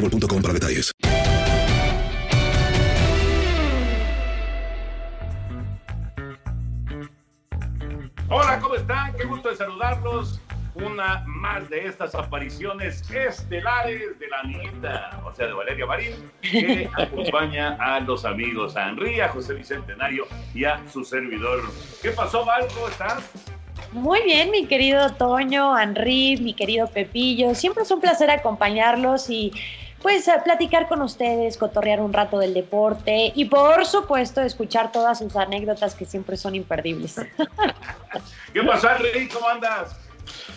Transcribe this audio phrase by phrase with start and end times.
[0.00, 0.92] boostmobile.com para detalles.
[8.28, 9.14] Hola, ¿cómo están?
[9.14, 10.40] Qué gusto de saludarlos.
[10.74, 16.90] Una más de estas apariciones estelares de la nieta, o sea, de Valeria Marín, que
[16.98, 21.62] acompaña a los amigos, a Henry, a José Bicentenario y a su servidor.
[22.02, 22.66] ¿Qué pasó, Val?
[22.74, 23.24] ¿Cómo estás?
[23.92, 27.54] Muy bien, mi querido Toño, Henry, mi querido Pepillo.
[27.54, 29.52] Siempre es un placer acompañarlos y
[30.02, 35.18] pues a platicar con ustedes, cotorrear un rato del deporte y por supuesto escuchar todas
[35.18, 37.16] sus anécdotas que siempre son imperdibles.
[38.52, 39.28] ¿Qué pasó, Henry?
[39.28, 39.96] ¿Cómo andas?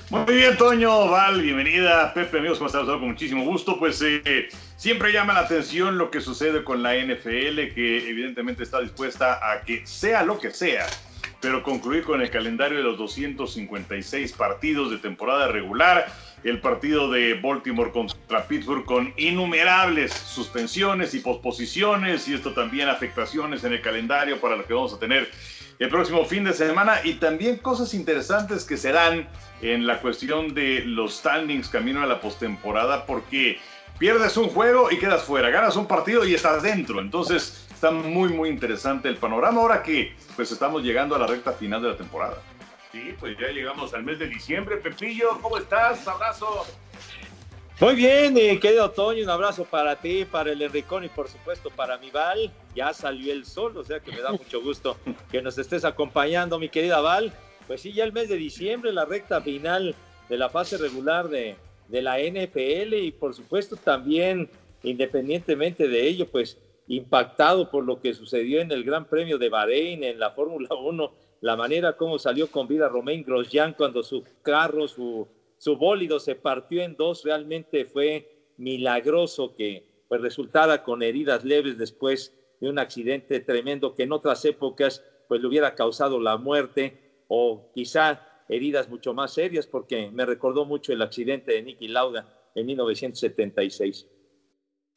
[0.10, 2.14] Muy bien, Toño, Val, bienvenida.
[2.14, 2.86] Pepe, amigos, ¿cómo están?
[2.86, 3.78] Con muchísimo gusto.
[3.78, 8.82] Pues eh, siempre llama la atención lo que sucede con la NFL, que evidentemente está
[8.82, 10.88] dispuesta a que sea lo que sea,
[11.42, 16.08] pero concluir con el calendario de los 256 partidos de temporada regular.
[16.44, 23.64] El partido de Baltimore contra Pittsburgh con innumerables suspensiones y posposiciones, y esto también afectaciones
[23.64, 25.30] en el calendario para lo que vamos a tener
[25.80, 29.28] el próximo fin de semana y también cosas interesantes que serán
[29.62, 33.60] en la cuestión de los standings camino a la postemporada porque
[33.98, 37.00] pierdes un juego y quedas fuera, ganas un partido y estás dentro.
[37.00, 41.54] Entonces está muy muy interesante el panorama ahora que pues estamos llegando a la recta
[41.54, 42.42] final de la temporada.
[42.92, 44.78] Sí, pues ya llegamos al mes de diciembre.
[44.78, 46.08] Pepillo, ¿cómo estás?
[46.08, 46.66] Abrazo.
[47.80, 51.70] Muy bien, mi querido Toño, un abrazo para ti, para el Enricón y por supuesto
[51.70, 52.52] para mi Val.
[52.76, 54.98] Ya salió el sol, o sea que me da mucho gusto
[55.32, 57.32] que nos estés acompañando, mi querida Val.
[57.68, 59.96] Pues sí, ya el mes de diciembre, la recta final
[60.28, 61.56] de la fase regular de,
[61.88, 64.50] de la NFL y por supuesto también,
[64.84, 66.58] independientemente de ello, pues
[66.88, 71.14] impactado por lo que sucedió en el Gran Premio de Bahrein, en la Fórmula 1,
[71.42, 75.28] la manera como salió con vida Romain Grosjean cuando su carro, su
[75.60, 81.78] su bólido se partió en dos, realmente fue milagroso que pues, resultara con heridas leves
[81.78, 86.98] después de un accidente tremendo que en otras épocas pues le hubiera causado la muerte
[87.28, 92.28] o quizá heridas mucho más serias porque me recordó mucho el accidente de Nicky Lauda
[92.56, 94.08] en 1976.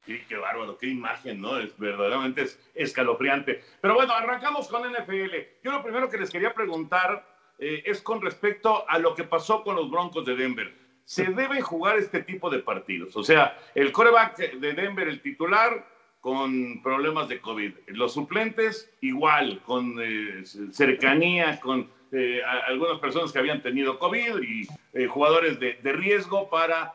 [0.05, 1.59] Sí, qué bárbaro, qué imagen, ¿no?
[1.59, 3.63] Es verdaderamente es escalofriante.
[3.81, 5.35] Pero bueno, arrancamos con NFL.
[5.63, 7.25] Yo lo primero que les quería preguntar
[7.59, 10.75] eh, es con respecto a lo que pasó con los Broncos de Denver.
[11.05, 13.17] Se deben jugar este tipo de partidos.
[13.17, 15.87] O sea, el coreback de Denver, el titular,
[16.21, 17.73] con problemas de COVID.
[17.89, 25.07] Los suplentes, igual, con eh, cercanía, con eh, algunas personas que habían tenido COVID y
[25.07, 26.95] jugadores de, de, riesgo para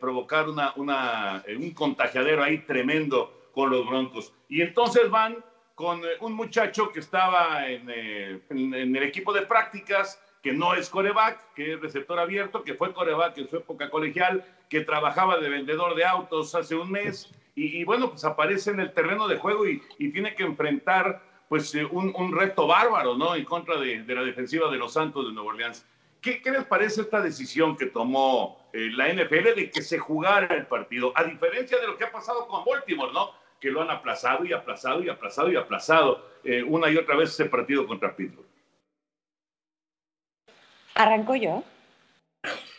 [0.00, 4.32] provocar una, una, un contagiadero ahí tremendo con los Broncos.
[4.48, 5.42] Y entonces van
[5.74, 11.74] con un muchacho que estaba en, el equipo de prácticas, que no es coreback, que
[11.74, 16.04] es receptor abierto, que fue coreback en su época colegial, que trabajaba de vendedor de
[16.04, 20.34] autos hace un mes, y, bueno, pues aparece en el terreno de juego y, tiene
[20.34, 23.34] que enfrentar pues un, reto bárbaro, ¿no?
[23.34, 25.84] En contra de, de, la defensiva de los Santos de Nueva Orleans.
[26.22, 30.54] ¿Qué, ¿Qué, les parece esta decisión que tomó eh, la NFL de que se jugara
[30.54, 33.30] el partido, a diferencia de lo que ha pasado con Baltimore, ¿no?
[33.60, 37.30] Que lo han aplazado y aplazado y aplazado y aplazado eh, una y otra vez
[37.30, 38.46] ese partido contra Pittsburgh.
[40.94, 41.62] ¿Arranco yo?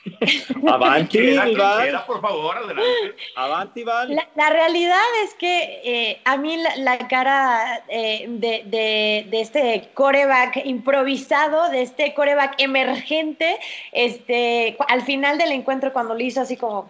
[0.67, 2.03] Avanti, Val.
[2.05, 3.15] por favor, adelante.
[3.35, 4.13] Avanti, Val.
[4.13, 9.41] La, la, realidad es que eh, a mí la, la cara eh, de, de, de,
[9.41, 13.57] este coreback improvisado, de este coreback emergente,
[13.93, 16.89] este, al final del encuentro cuando lo hizo así como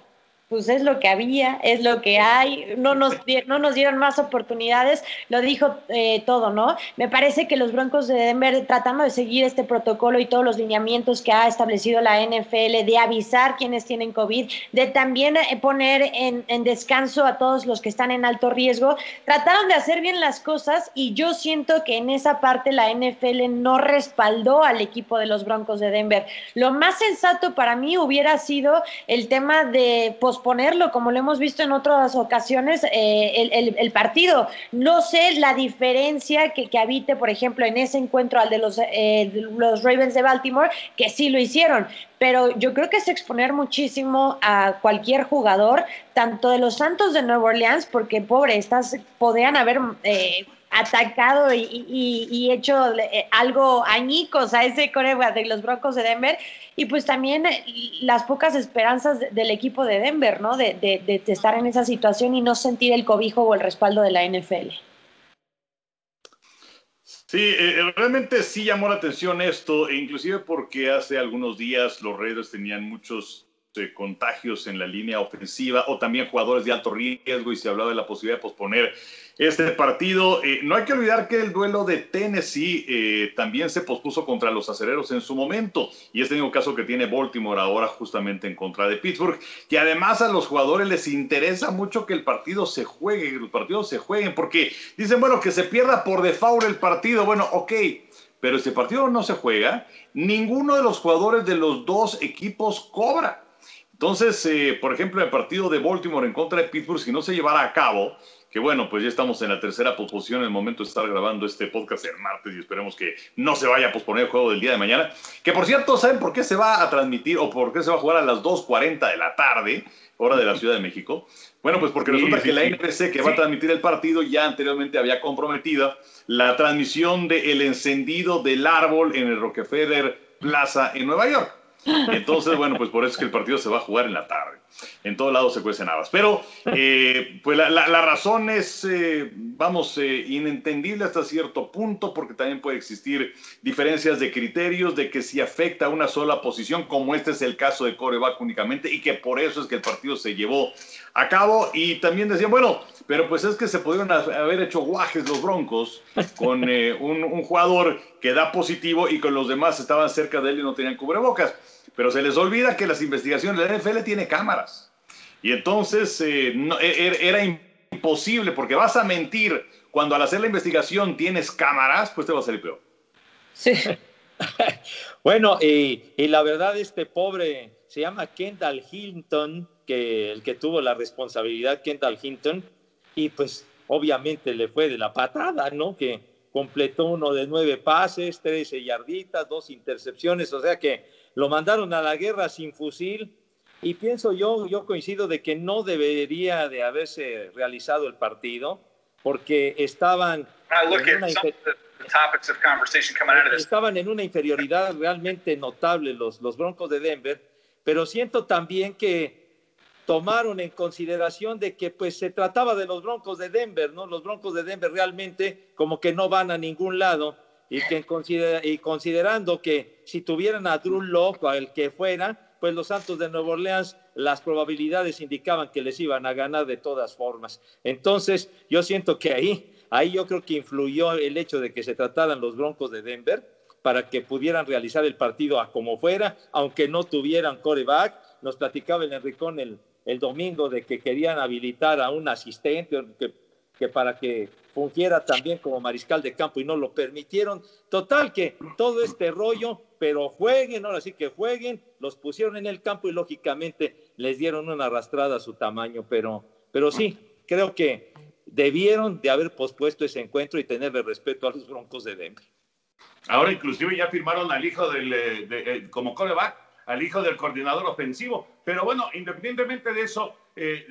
[0.54, 3.16] pues es lo que había, es lo que hay, no nos,
[3.48, 6.78] no nos dieron más oportunidades, lo dijo eh, todo, ¿no?
[6.96, 10.60] Me parece que los Broncos de Denver, tratando de seguir este protocolo y todos los
[10.60, 16.12] lineamientos que ha establecido la NFL, de avisar quienes tienen COVID, de también eh, poner
[16.14, 18.96] en, en descanso a todos los que están en alto riesgo,
[19.26, 23.50] trataron de hacer bien las cosas y yo siento que en esa parte la NFL
[23.50, 26.28] no respaldó al equipo de los Broncos de Denver.
[26.54, 31.64] Lo más sensato para mí hubiera sido el tema de posponerlo, como lo hemos visto
[31.64, 34.48] en otras ocasiones, eh, el, el, el, partido.
[34.74, 38.78] No sé la diferencia que, que, habite, por ejemplo, en ese encuentro al de los,
[38.78, 41.88] eh, los Ravens de Baltimore, que sí lo hicieron,
[42.20, 47.24] pero yo creo que es exponer muchísimo a cualquier jugador, tanto de los Santos de
[47.24, 49.80] Nueva Orleans, porque pobre, estas podrían haber...
[50.04, 56.38] Eh, atacado y, hecho eh, algo añicos a ese coreback de los Broncos de Denver
[56.76, 57.64] y pues también eh,
[58.02, 60.58] las pocas esperanzas del equipo de Denver, ¿no?
[60.58, 64.02] De, de, de, estar en esa situación y no sentir el cobijo o el respaldo
[64.02, 64.70] de la NFL.
[67.04, 72.20] Sí, eh, realmente sí llamó la atención esto, e inclusive porque hace algunos días los
[72.20, 77.52] Raiders tenían muchos eh, contagios en la línea ofensiva o también jugadores de alto riesgo
[77.52, 78.94] y se hablaba de la posibilidad de posponer
[79.38, 80.44] este partido.
[80.44, 84.52] Eh, no hay que olvidar que el duelo de Tennessee eh, también se pospuso contra
[84.52, 88.56] los acereros en su momento y este mismo caso que tiene Baltimore ahora justamente en
[88.56, 89.40] contra de Pittsburgh,
[89.70, 93.50] que además a los jugadores les interesa mucho que el partido se juegue, que los
[93.50, 97.74] partidos se jueguen, porque dicen, bueno, que se pierda por default el partido, bueno, ok.
[98.40, 103.42] Pero este partido no se juega, ninguno de los jugadores de los dos equipos cobra.
[103.94, 107.34] Entonces, eh, por ejemplo, el partido de Baltimore en contra de Pittsburgh, si no se
[107.34, 108.18] llevara a cabo,
[108.54, 111.48] que bueno, pues ya estamos en la tercera posición en el momento de estar grabando
[111.48, 114.60] este podcast el martes y esperemos que no se vaya a posponer el juego del
[114.60, 115.10] día de mañana.
[115.42, 117.96] Que por cierto, ¿saben por qué se va a transmitir o por qué se va
[117.96, 119.86] a jugar a las 2.40 de la tarde,
[120.18, 121.28] hora de la Ciudad de México?
[121.64, 124.22] Bueno, pues porque resulta sí, sí, que la NPC que va a transmitir el partido
[124.22, 125.98] ya anteriormente había comprometido
[126.28, 131.52] la transmisión del encendido del árbol en el Rockefeller Plaza en Nueva York.
[131.86, 134.28] Entonces, bueno, pues por eso es que el partido se va a jugar en la
[134.28, 134.63] tarde.
[135.04, 136.10] En todos lados se cuecen habas.
[136.10, 142.14] Pero, eh, pues la, la, la, razón es, eh, vamos, eh, inentendible hasta cierto punto,
[142.14, 146.84] porque también puede existir diferencias de criterios de que si afecta a una sola posición,
[146.84, 149.82] como este es el caso de coreback únicamente, y que por eso es que el
[149.82, 150.72] partido se llevó
[151.14, 151.70] a cabo.
[151.74, 156.02] Y también decían, bueno, pero pues es que se pudieron haber hecho guajes los Broncos
[156.36, 160.60] con un, un jugador que da positivo y con los demás estaban cerca de él
[160.60, 161.54] y no tenían cubrebocas
[161.96, 164.92] pero se les olvida que las investigaciones la NFL tiene cámaras.
[165.42, 167.44] Y entonces eh, no, e, e, era
[167.92, 172.40] imposible, porque vas a mentir cuando al hacer la investigación tienes cámaras, pues te va
[172.40, 172.82] a salir peor.
[173.54, 173.74] Sí.
[175.24, 180.82] bueno, y, y, la verdad, este pobre se llama Kendall Hinton, que el que tuvo
[180.82, 182.64] la responsabilidad, Kendall Hinton,
[183.16, 185.96] y pues obviamente le fue de la patada, ¿no?
[185.96, 186.22] Que
[186.52, 192.02] completó uno de nueve pases, 13 yarditas, dos intercepciones, o sea que lo mandaron a
[192.02, 193.36] la guerra sin fusil
[193.82, 198.82] y pienso yo, yo coincido de que no debería de haberse realizado el partido
[199.22, 201.28] porque estaban, en una,
[203.56, 207.42] estaban en una inferioridad realmente notable los, los Broncos de Denver,
[207.84, 209.44] pero siento también que
[210.06, 214.06] tomaron en consideración de que pues se trataba de los Broncos de Denver, ¿no?
[214.06, 217.38] Los Broncos de Denver realmente como que no van a ningún lado
[217.70, 222.74] y, que considera, y considerando que si tuvieran a Drew Locke el que fuera, pues
[222.74, 227.16] los Santos de Nueva Orleans, las probabilidades indicaban que les iban a ganar de todas
[227.16, 227.60] formas.
[227.84, 231.94] Entonces, yo siento que ahí, ahí yo creo que influyó el hecho de que se
[231.96, 233.46] trataran los Broncos de Denver
[233.82, 238.16] para que pudieran realizar el partido a como fuera, aunque no tuvieran coreback.
[238.42, 243.04] Nos platicaba el Enricón el, el domingo de que querían habilitar a un asistente
[243.78, 247.62] que para que fungiera también como mariscal de campo y no lo permitieron.
[247.90, 252.82] Total que todo este rollo, pero jueguen, ahora sí que jueguen, los pusieron en el
[252.82, 258.14] campo y lógicamente les dieron una arrastrada a su tamaño, pero, pero sí, creo que
[258.46, 262.46] debieron de haber pospuesto ese encuentro y tenerle respeto a los Broncos de Denver.
[263.28, 267.86] Ahora inclusive ya firmaron al hijo del, de, de, como coreback al hijo del coordinador
[267.86, 268.48] ofensivo.
[268.64, 270.86] Pero bueno, independientemente de eso, eh,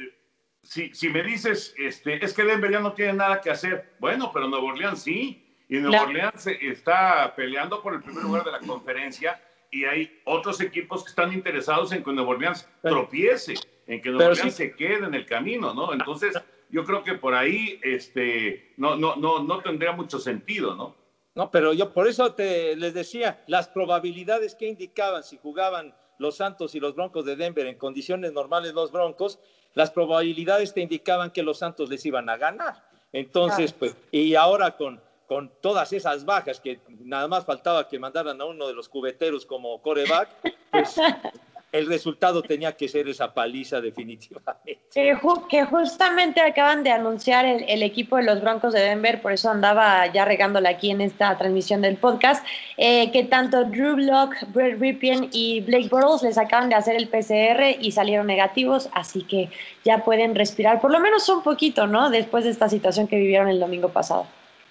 [0.63, 4.31] si, si, me dices, este, es que Denver ya no tiene nada que hacer, bueno,
[4.33, 8.61] pero Nuevo Orleans sí, y Nuevo Orleans está peleando por el primer lugar de la
[8.61, 9.41] conferencia
[9.71, 13.55] y hay otros equipos que están interesados en que Nuevo Orleans tropiece,
[13.87, 15.93] en que Nuevo Orleans se quede en el camino, ¿no?
[15.93, 16.35] Entonces,
[16.71, 20.95] yo creo que por ahí este, no, no, no, no tendría mucho sentido, ¿no?
[21.35, 26.37] No, pero yo por eso te les decía, las probabilidades que indicaban si jugaban los
[26.37, 29.39] Santos y los Broncos de Denver en condiciones normales los Broncos,
[29.75, 32.85] las probabilidades te indicaban que los Santos les iban a ganar.
[33.13, 38.41] Entonces, pues, y ahora con, con todas esas bajas que nada más faltaba que mandaran
[38.41, 40.31] a uno de los cubeteros como coreback,
[40.71, 40.97] pues
[41.73, 44.79] el resultado tenía que ser esa paliza definitivamente.
[45.49, 50.07] que justamente acaban de anunciar el, equipo de los Broncos de Denver, por eso andaba
[50.13, 55.31] ya regándola aquí en esta transmisión del podcast, eh, que tanto Drew Block, Brett Ripien
[55.33, 59.49] y Blake Bortles les acaban de hacer el PCR y salieron negativos, así que
[59.83, 62.11] ya pueden respirar, por lo menos un poquito, ¿no?
[62.11, 64.27] Después de esta situación que vivieron el domingo pasado.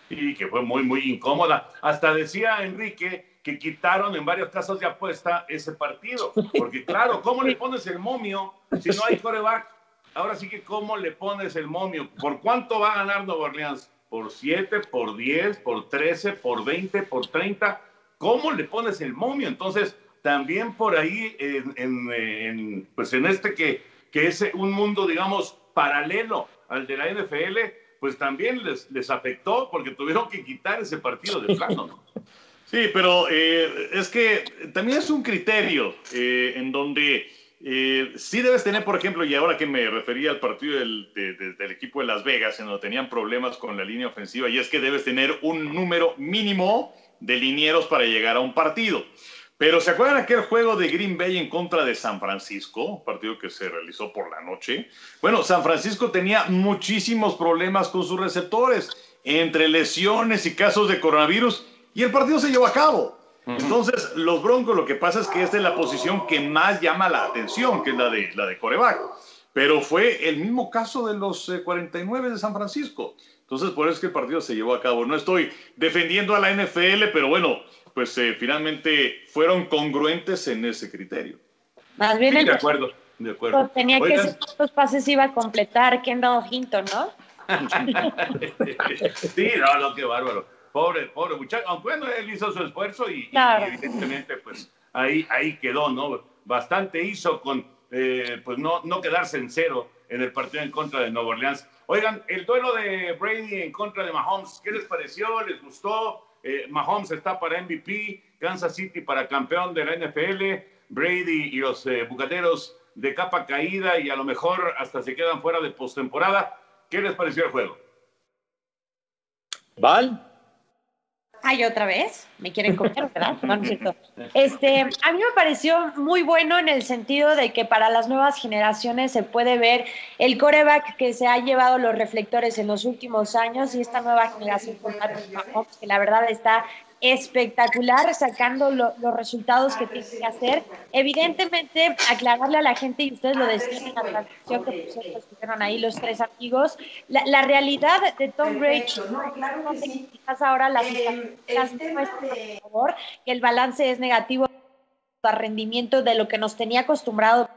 [0.08, 1.70] Y que fue muy, muy incómoda.
[1.82, 6.34] Hasta decía Enrique que quitaron en varios casos de apuesta ese partido.
[6.58, 9.68] Porque claro, ¿cómo le pones el momio si no hay coreback?
[10.14, 12.10] Ahora sí que ¿cómo le pones el momio?
[12.20, 13.90] ¿Por cuánto va a ganar Nueva Orleans?
[14.10, 17.82] ¿Por 7, por 10, por 13, por 20, por 30?
[18.18, 19.48] ¿Cómo le pones el momio?
[19.48, 26.48] Entonces, también por ahí, en, pues en este que, que es un mundo, digamos, paralelo
[26.68, 27.58] al de la NFL,
[28.02, 32.04] pues también les, les afectó porque tuvieron que quitar ese partido de plano, ¿no?
[32.72, 38.64] Sí, pero eh, es que también es un criterio eh, en donde eh, sí debes
[38.64, 42.24] tener, por ejemplo, y ahora que me refería al partido del, del, equipo de Las
[42.24, 45.76] Vegas, en donde tenían problemas con la línea ofensiva, y es que debes tener un
[45.76, 49.04] número mínimo de linieros para llegar a un partido.
[49.58, 53.04] Pero ¿se acuerdan aquel juego de Green Bay en contra de San Francisco?
[53.04, 54.88] Partido que se realizó por la noche.
[55.22, 58.90] Bueno, San Francisco tenía muchísimos problemas con sus receptores,
[59.26, 63.18] entre lesiones y casos de coronavirus y el partido se llevó a cabo.
[63.46, 67.10] Entonces, los Broncos lo que pasa es que esta es la posición que más llama
[67.10, 69.00] la atención, que es la de, la de coreback.
[69.54, 73.16] Pero fue el mismo caso de los 49 eh, de San Francisco.
[73.42, 75.06] Entonces, por eso es que el partido se llevó a cabo.
[75.06, 77.60] No estoy defendiendo a la NFL, pero bueno,
[77.94, 81.38] pues eh, finalmente fueron congruentes en ese criterio.
[81.98, 83.70] Más bien, de acuerdo, de acuerdo.
[83.74, 87.10] Tenía que ser los pases iba a completar Kendall Hinton, ¿no?
[89.16, 90.46] sí, no, no, qué bárbaro.
[90.72, 95.90] Pobre, pobre muchacho, aunque bueno, él hizo su esfuerzo y, evidentemente pues ahí, ahí quedó,
[95.90, 96.24] ¿no?
[96.46, 101.02] Bastante hizo con eh, pues no, no quedarse en cero en el partido en contra
[101.02, 101.68] de Nueva Orleans.
[101.88, 105.42] Oigan, el duelo de Brady en contra de Mahomes, ¿qué les pareció?
[105.42, 106.26] ¿Les gustó?
[106.44, 111.86] Eh, Mahomes está para MVP, Kansas City para campeón de la NFL, Brady y los
[111.86, 116.58] eh, bucateros de capa caída y a lo mejor hasta se quedan fuera de postemporada.
[116.90, 117.78] ¿Qué les pareció el juego?
[119.78, 120.31] Val.
[121.44, 123.36] Ay, otra vez, me quieren comer, ¿verdad?
[123.42, 123.96] No, no es cierto.
[124.34, 128.40] Este, a mí me pareció muy bueno en el sentido de que para las nuevas
[128.40, 129.86] generaciones se puede ver
[130.20, 134.30] el coreback que se ha llevado los reflectores en los últimos años y esta nueva
[134.30, 134.78] generación
[135.80, 136.66] que la verdad está
[137.02, 140.64] espectacular sacando los resultados que tiene que hacer.
[140.92, 145.80] Evidentemente, aclararle a la gente, y ustedes lo decían en la transmisión que pusieron ahí
[145.80, 146.78] los tres amigos,
[147.08, 148.84] la, realidad de Tom Brady,
[150.12, 154.46] quizás ahora las por favor, que el balance es negativo
[155.24, 157.50] a rendimiento de lo que nos tenía acostumbrado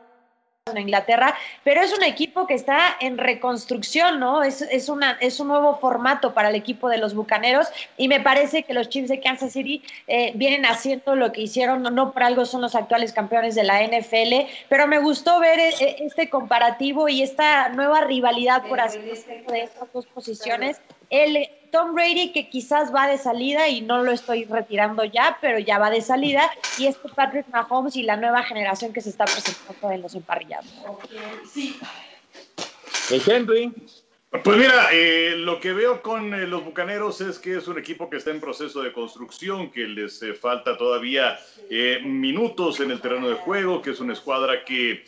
[0.77, 4.43] en Inglaterra, pero es un equipo que está en reconstrucción, ¿no?
[4.43, 8.21] Es, es, una, es un nuevo formato para el equipo de los Bucaneros y me
[8.21, 12.13] parece que los Chiefs de Kansas City eh, vienen haciendo lo que hicieron, no, no
[12.13, 16.29] por algo son los actuales campeones de la NFL, pero me gustó ver eh, este
[16.29, 20.81] comparativo y esta nueva rivalidad, por así decirlo, de estas dos posiciones.
[21.11, 25.59] El, Tom Brady, que quizás va de salida y no lo estoy retirando ya, pero
[25.59, 29.25] ya va de salida, y este Patrick Mahomes y la nueva generación que se está
[29.25, 30.73] presentando en los emparrillados.
[31.53, 31.77] Sí.
[33.27, 33.73] Henry.
[34.43, 38.09] Pues mira, eh, lo que veo con eh, los Bucaneros es que es un equipo
[38.09, 41.39] que está en proceso de construcción, que les eh, falta todavía
[42.05, 45.05] minutos en el terreno de juego, que es una escuadra que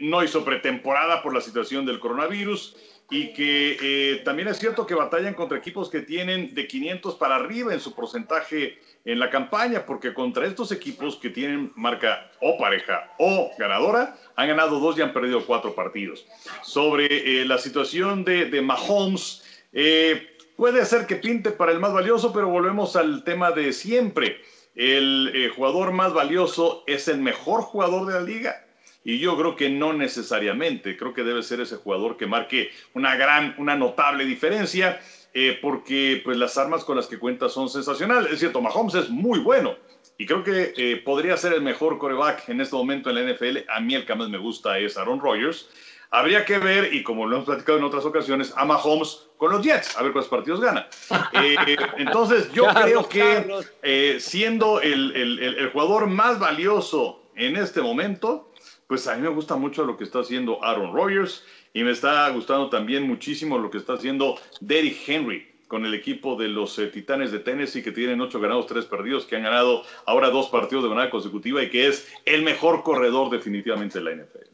[0.00, 2.76] no hizo pretemporada por la situación del coronavirus
[3.10, 7.36] y que eh, también es cierto que batallan contra equipos que tienen de 500 para
[7.36, 12.56] arriba en su porcentaje en la campaña, porque contra estos equipos que tienen marca o
[12.56, 16.24] pareja o ganadora, han ganado dos y han perdido cuatro partidos.
[16.62, 17.06] Sobre
[17.40, 19.42] eh, la situación de, Mahomes,
[19.72, 24.40] eh, puede ser que pinte para el más valioso, pero volvemos al tema de siempre.
[24.74, 28.61] el jugador más valioso es el mejor jugador de la liga.
[29.04, 33.16] Y yo creo que no necesariamente, creo que debe ser ese jugador que marque una
[33.16, 35.00] gran, una notable diferencia,
[35.34, 38.32] eh, porque pues las armas con las que cuenta son sensacionales.
[38.32, 39.76] Es cierto, Mahomes es muy bueno
[40.18, 43.58] y creo que eh, podría ser el mejor coreback en este momento en la NFL.
[43.68, 45.68] A mí el que más me gusta es Aaron Rodgers.
[46.10, 49.62] Habría que ver, y como lo hemos platicado en otras ocasiones, a Mahomes con los
[49.64, 50.86] Jets, a ver cuántos partidos gana.
[51.32, 51.56] Eh,
[51.96, 58.51] entonces, yo creo que siendo el, el, el jugador más valioso en este momento,
[58.92, 62.28] pues a mí me gusta mucho lo que está haciendo Aaron Rodgers y me está
[62.28, 66.88] gustando también muchísimo lo que está haciendo Derrick Henry con el equipo de los eh,
[66.88, 70.84] Titanes de Tennessee que tienen ocho ganados, tres perdidos, que han ganado ahora dos partidos
[70.84, 74.50] de manera consecutiva y que es el mejor corredor definitivamente de la NFL.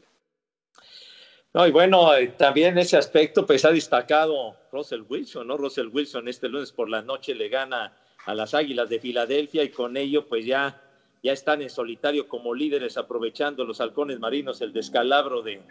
[1.55, 5.57] No, y bueno, eh, también ese aspecto pues ha destacado Russell Wilson, ¿no?
[5.57, 7.93] Russell Wilson este lunes por la noche le gana
[8.25, 10.81] a las Águilas de Filadelfia y con ello pues ya
[11.21, 15.61] ya están en solitario como líderes aprovechando los halcones marinos el descalabro de,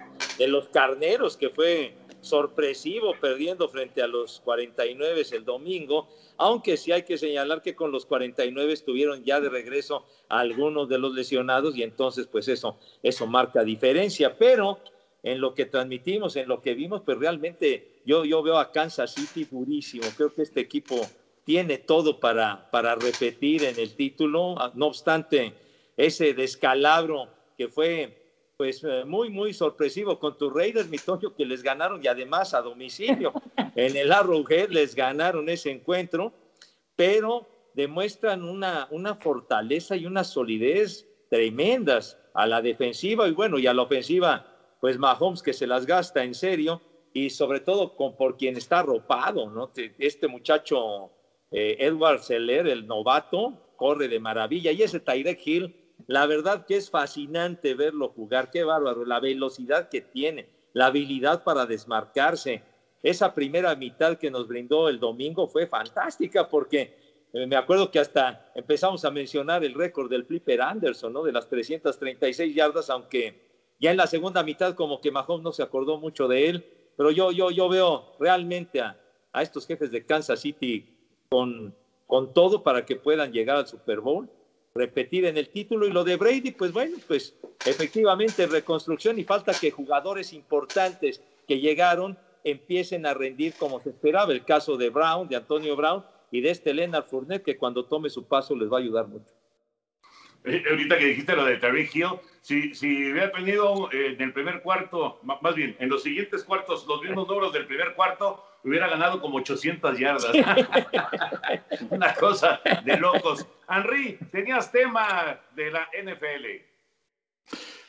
[0.47, 7.05] los carneros que fue sorpresivo perdiendo frente a los 49 el domingo, aunque sí hay
[7.05, 11.83] que señalar que con los 49 estuvieron ya de regreso algunos de los lesionados y
[11.83, 14.81] entonces pues eso, eso marca diferencia, pero
[15.23, 19.15] en lo que transmitimos, en lo que vimos, pues realmente yo, yo veo a Kansas
[19.15, 21.01] City durísimo, creo que este equipo
[21.49, 25.55] tiene todo para, para repetir en el título, no obstante
[25.97, 27.27] ese descalabro
[27.57, 32.05] que fue pues eh, muy, muy sorpresivo con tus Raiders, mi Toño, que les ganaron
[32.05, 33.33] y además a domicilio.
[33.77, 36.35] En el Arrowhead les ganaron ese encuentro,
[36.95, 43.67] pero demuestran una, una fortaleza y una solidez tremendas a la defensiva y bueno, y
[43.67, 44.45] a la ofensiva,
[44.83, 46.83] pues Mahomes que se las gasta en serio
[47.15, 49.71] y sobre todo con, por quien está arropado, ¿no?
[49.99, 51.13] Este muchacho
[51.51, 54.73] eh, Edward Seller, el novato, corre de maravilla.
[54.73, 55.75] Y ese Tyrek Hill,
[56.07, 58.51] la verdad que es fascinante verlo jugar.
[58.51, 62.63] Qué bárbaro, la velocidad que tiene, la habilidad para desmarcarse.
[63.03, 66.97] Esa primera mitad que nos brindó el domingo fue fantástica porque
[67.33, 71.23] eh, me acuerdo que hasta empezamos a mencionar el récord del Flipper Anderson, ¿no?
[71.23, 75.63] De las 336 yardas, aunque ya en la segunda mitad como que Mahomes no se
[75.63, 78.99] acordó mucho de él, pero yo, yo, yo veo realmente a,
[79.33, 80.98] a estos jefes de Kansas City
[81.29, 81.75] con,
[82.07, 84.29] con todo para que puedan llegar al Super Bowl,
[84.75, 85.87] repetir en el título.
[85.87, 87.37] Y lo de Brady, pues bueno, pues
[87.67, 94.33] efectivamente reconstrucción y falta que jugadores importantes que llegaron empiecen a rendir como se esperaba.
[94.33, 98.11] El caso de Brown, de Antonio Brown y de este Leonard Fournette, que cuando tome
[98.11, 99.33] su paso les va a ayudar mucho.
[100.45, 104.33] Eh, ahorita que dijiste lo de Terry Hill, si, si hubiera tenido eh, en el
[104.33, 108.89] primer cuarto, más bien, en los siguientes cuartos, los mismos números del primer cuarto, hubiera
[108.89, 110.33] ganado como 800 yardas.
[111.91, 113.47] Una cosa de locos.
[113.69, 116.47] Henry, tenías tema de la NFL.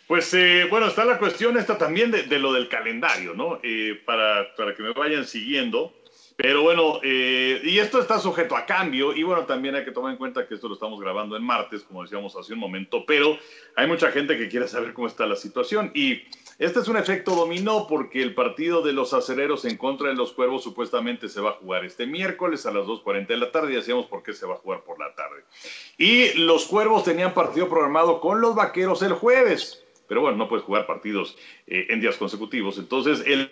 [0.08, 3.62] Pues eh, bueno, está la cuestión esta también de, lo del calendario, ¿no?
[4.06, 5.94] para, para que me vayan siguiendo.
[6.42, 10.14] Pero bueno, eh, y esto está sujeto a cambio y bueno, también hay que tomar
[10.14, 13.38] en cuenta que esto lo estamos grabando en martes, como decíamos hace un momento, pero
[13.76, 16.24] hay mucha gente que quiere saber cómo está la situación y
[16.60, 20.34] este es un efecto dominó porque el partido de los acereros en contra de los
[20.34, 23.76] cuervos supuestamente se va a jugar este miércoles a las 2.40 de la tarde y
[23.78, 25.46] decíamos por qué se va a jugar por la tarde.
[25.98, 30.66] Y los cuervos tenían partido programado con los vaqueros el jueves, pero bueno, no puedes
[30.66, 33.50] jugar partidos eh, en días consecutivos, entonces el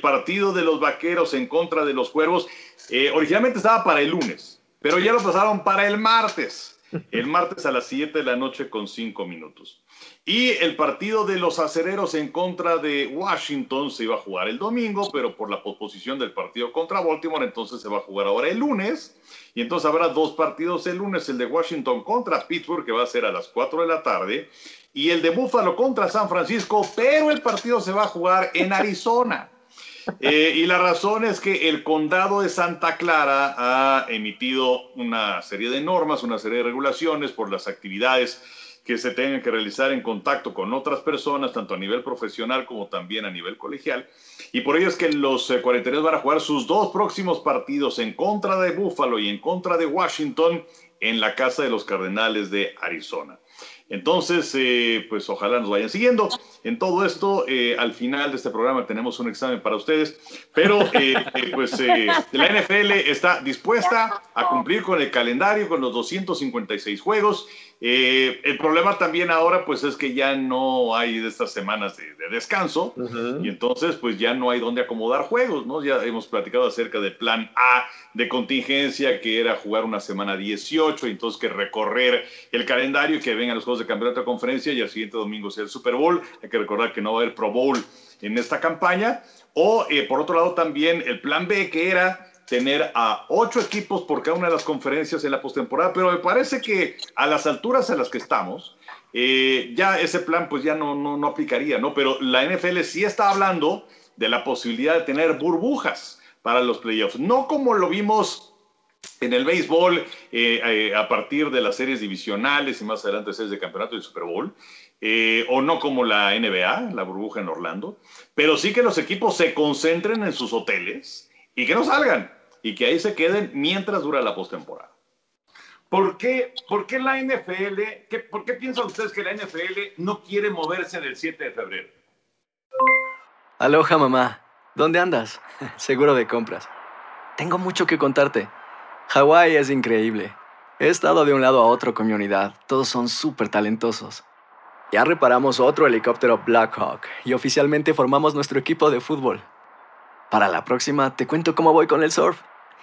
[0.00, 2.48] partido de los vaqueros en contra de los cuervos
[2.88, 6.75] eh, originalmente estaba para el lunes, pero ya lo pasaron para el martes.
[7.10, 9.80] El martes a las 7 de la noche con 5 minutos.
[10.24, 14.58] Y el partido de los acereros en contra de Washington se iba a jugar el
[14.58, 18.48] domingo, pero por la posposición del partido contra Baltimore, entonces se va a jugar ahora
[18.48, 19.16] el lunes.
[19.54, 23.06] Y entonces habrá dos partidos el lunes, el de Washington contra Pittsburgh, que va a
[23.06, 24.50] ser a las 4 de la tarde,
[24.92, 28.72] y el de Buffalo contra San Francisco, pero el partido se va a jugar en
[28.72, 29.50] Arizona.
[30.20, 35.70] Eh, y la razón es que el condado de Santa Clara ha emitido una serie
[35.70, 38.42] de normas, una serie de regulaciones por las actividades
[38.84, 42.86] que se tengan que realizar en contacto con otras personas, tanto a nivel profesional como
[42.86, 44.08] también a nivel colegial.
[44.52, 47.98] Y por ello es que los 43 eh, van a jugar sus dos próximos partidos
[47.98, 50.64] en contra de Buffalo y en contra de Washington
[51.00, 53.40] en la casa de los Cardenales de Arizona.
[53.88, 56.28] Entonces, eh, pues ojalá nos vayan siguiendo.
[56.64, 60.18] En todo esto, eh, al final de este programa tenemos un examen para ustedes,
[60.52, 61.14] pero eh,
[61.54, 61.78] pues
[62.32, 67.46] la NFL está dispuesta a cumplir con el calendario, con los 256 juegos.
[67.80, 72.94] El problema también ahora, pues es que ya no hay de estas semanas de, descanso
[73.42, 75.84] y entonces, pues ya no hay donde acomodar juegos, ¿no?
[75.84, 77.84] Ya hemos platicado acerca del plan A
[78.14, 83.20] de contingencia, que era jugar una semana 18 y entonces que recorrer el calendario y
[83.20, 85.94] que vengan los juegos de campeonato de conferencia y el siguiente domingo sea el Super
[85.94, 86.20] Bowl.
[86.42, 87.78] Hay que recordar que no va a haber Pro Bowl
[88.22, 89.22] en esta campaña.
[89.52, 94.02] O eh, por otro lado también el plan B que era tener a ocho equipos
[94.02, 97.46] por cada una de las conferencias en la postemporada, pero me parece que a las
[97.46, 98.76] alturas a las que estamos,
[99.12, 101.94] eh, ya ese plan pues ya no, no, no aplicaría, ¿no?
[101.94, 107.18] Pero la NFL sí está hablando de la posibilidad de tener burbujas para los playoffs,
[107.18, 108.54] no como lo vimos
[109.20, 109.98] en el béisbol,
[110.32, 114.02] eh, eh, a partir de las series divisionales y más adelante series de campeonato y
[114.02, 114.54] Super Bowl,
[115.00, 117.98] eh, o no como la NBA, la burbuja en Orlando,
[118.34, 122.30] pero sí que los equipos se concentren en sus hoteles y que no salgan
[122.66, 124.90] y que ahí se queden mientras dura la postemporada.
[125.88, 130.20] ¿Por qué, ¿Por qué la NFL, qué, por qué piensan ustedes que la NFL no
[130.24, 131.88] quiere moverse del 7 de febrero?
[133.60, 134.40] Aloha mamá,
[134.74, 135.40] ¿dónde andas?
[135.76, 136.68] Seguro de compras.
[137.36, 138.48] Tengo mucho que contarte.
[139.10, 140.34] Hawái es increíble.
[140.80, 142.56] He estado de un lado a otro con mi unidad.
[142.66, 144.24] Todos son súper talentosos.
[144.90, 149.40] Ya reparamos otro helicóptero Blackhawk y oficialmente formamos nuestro equipo de fútbol.
[150.32, 152.42] Para la próxima te cuento cómo voy con el surf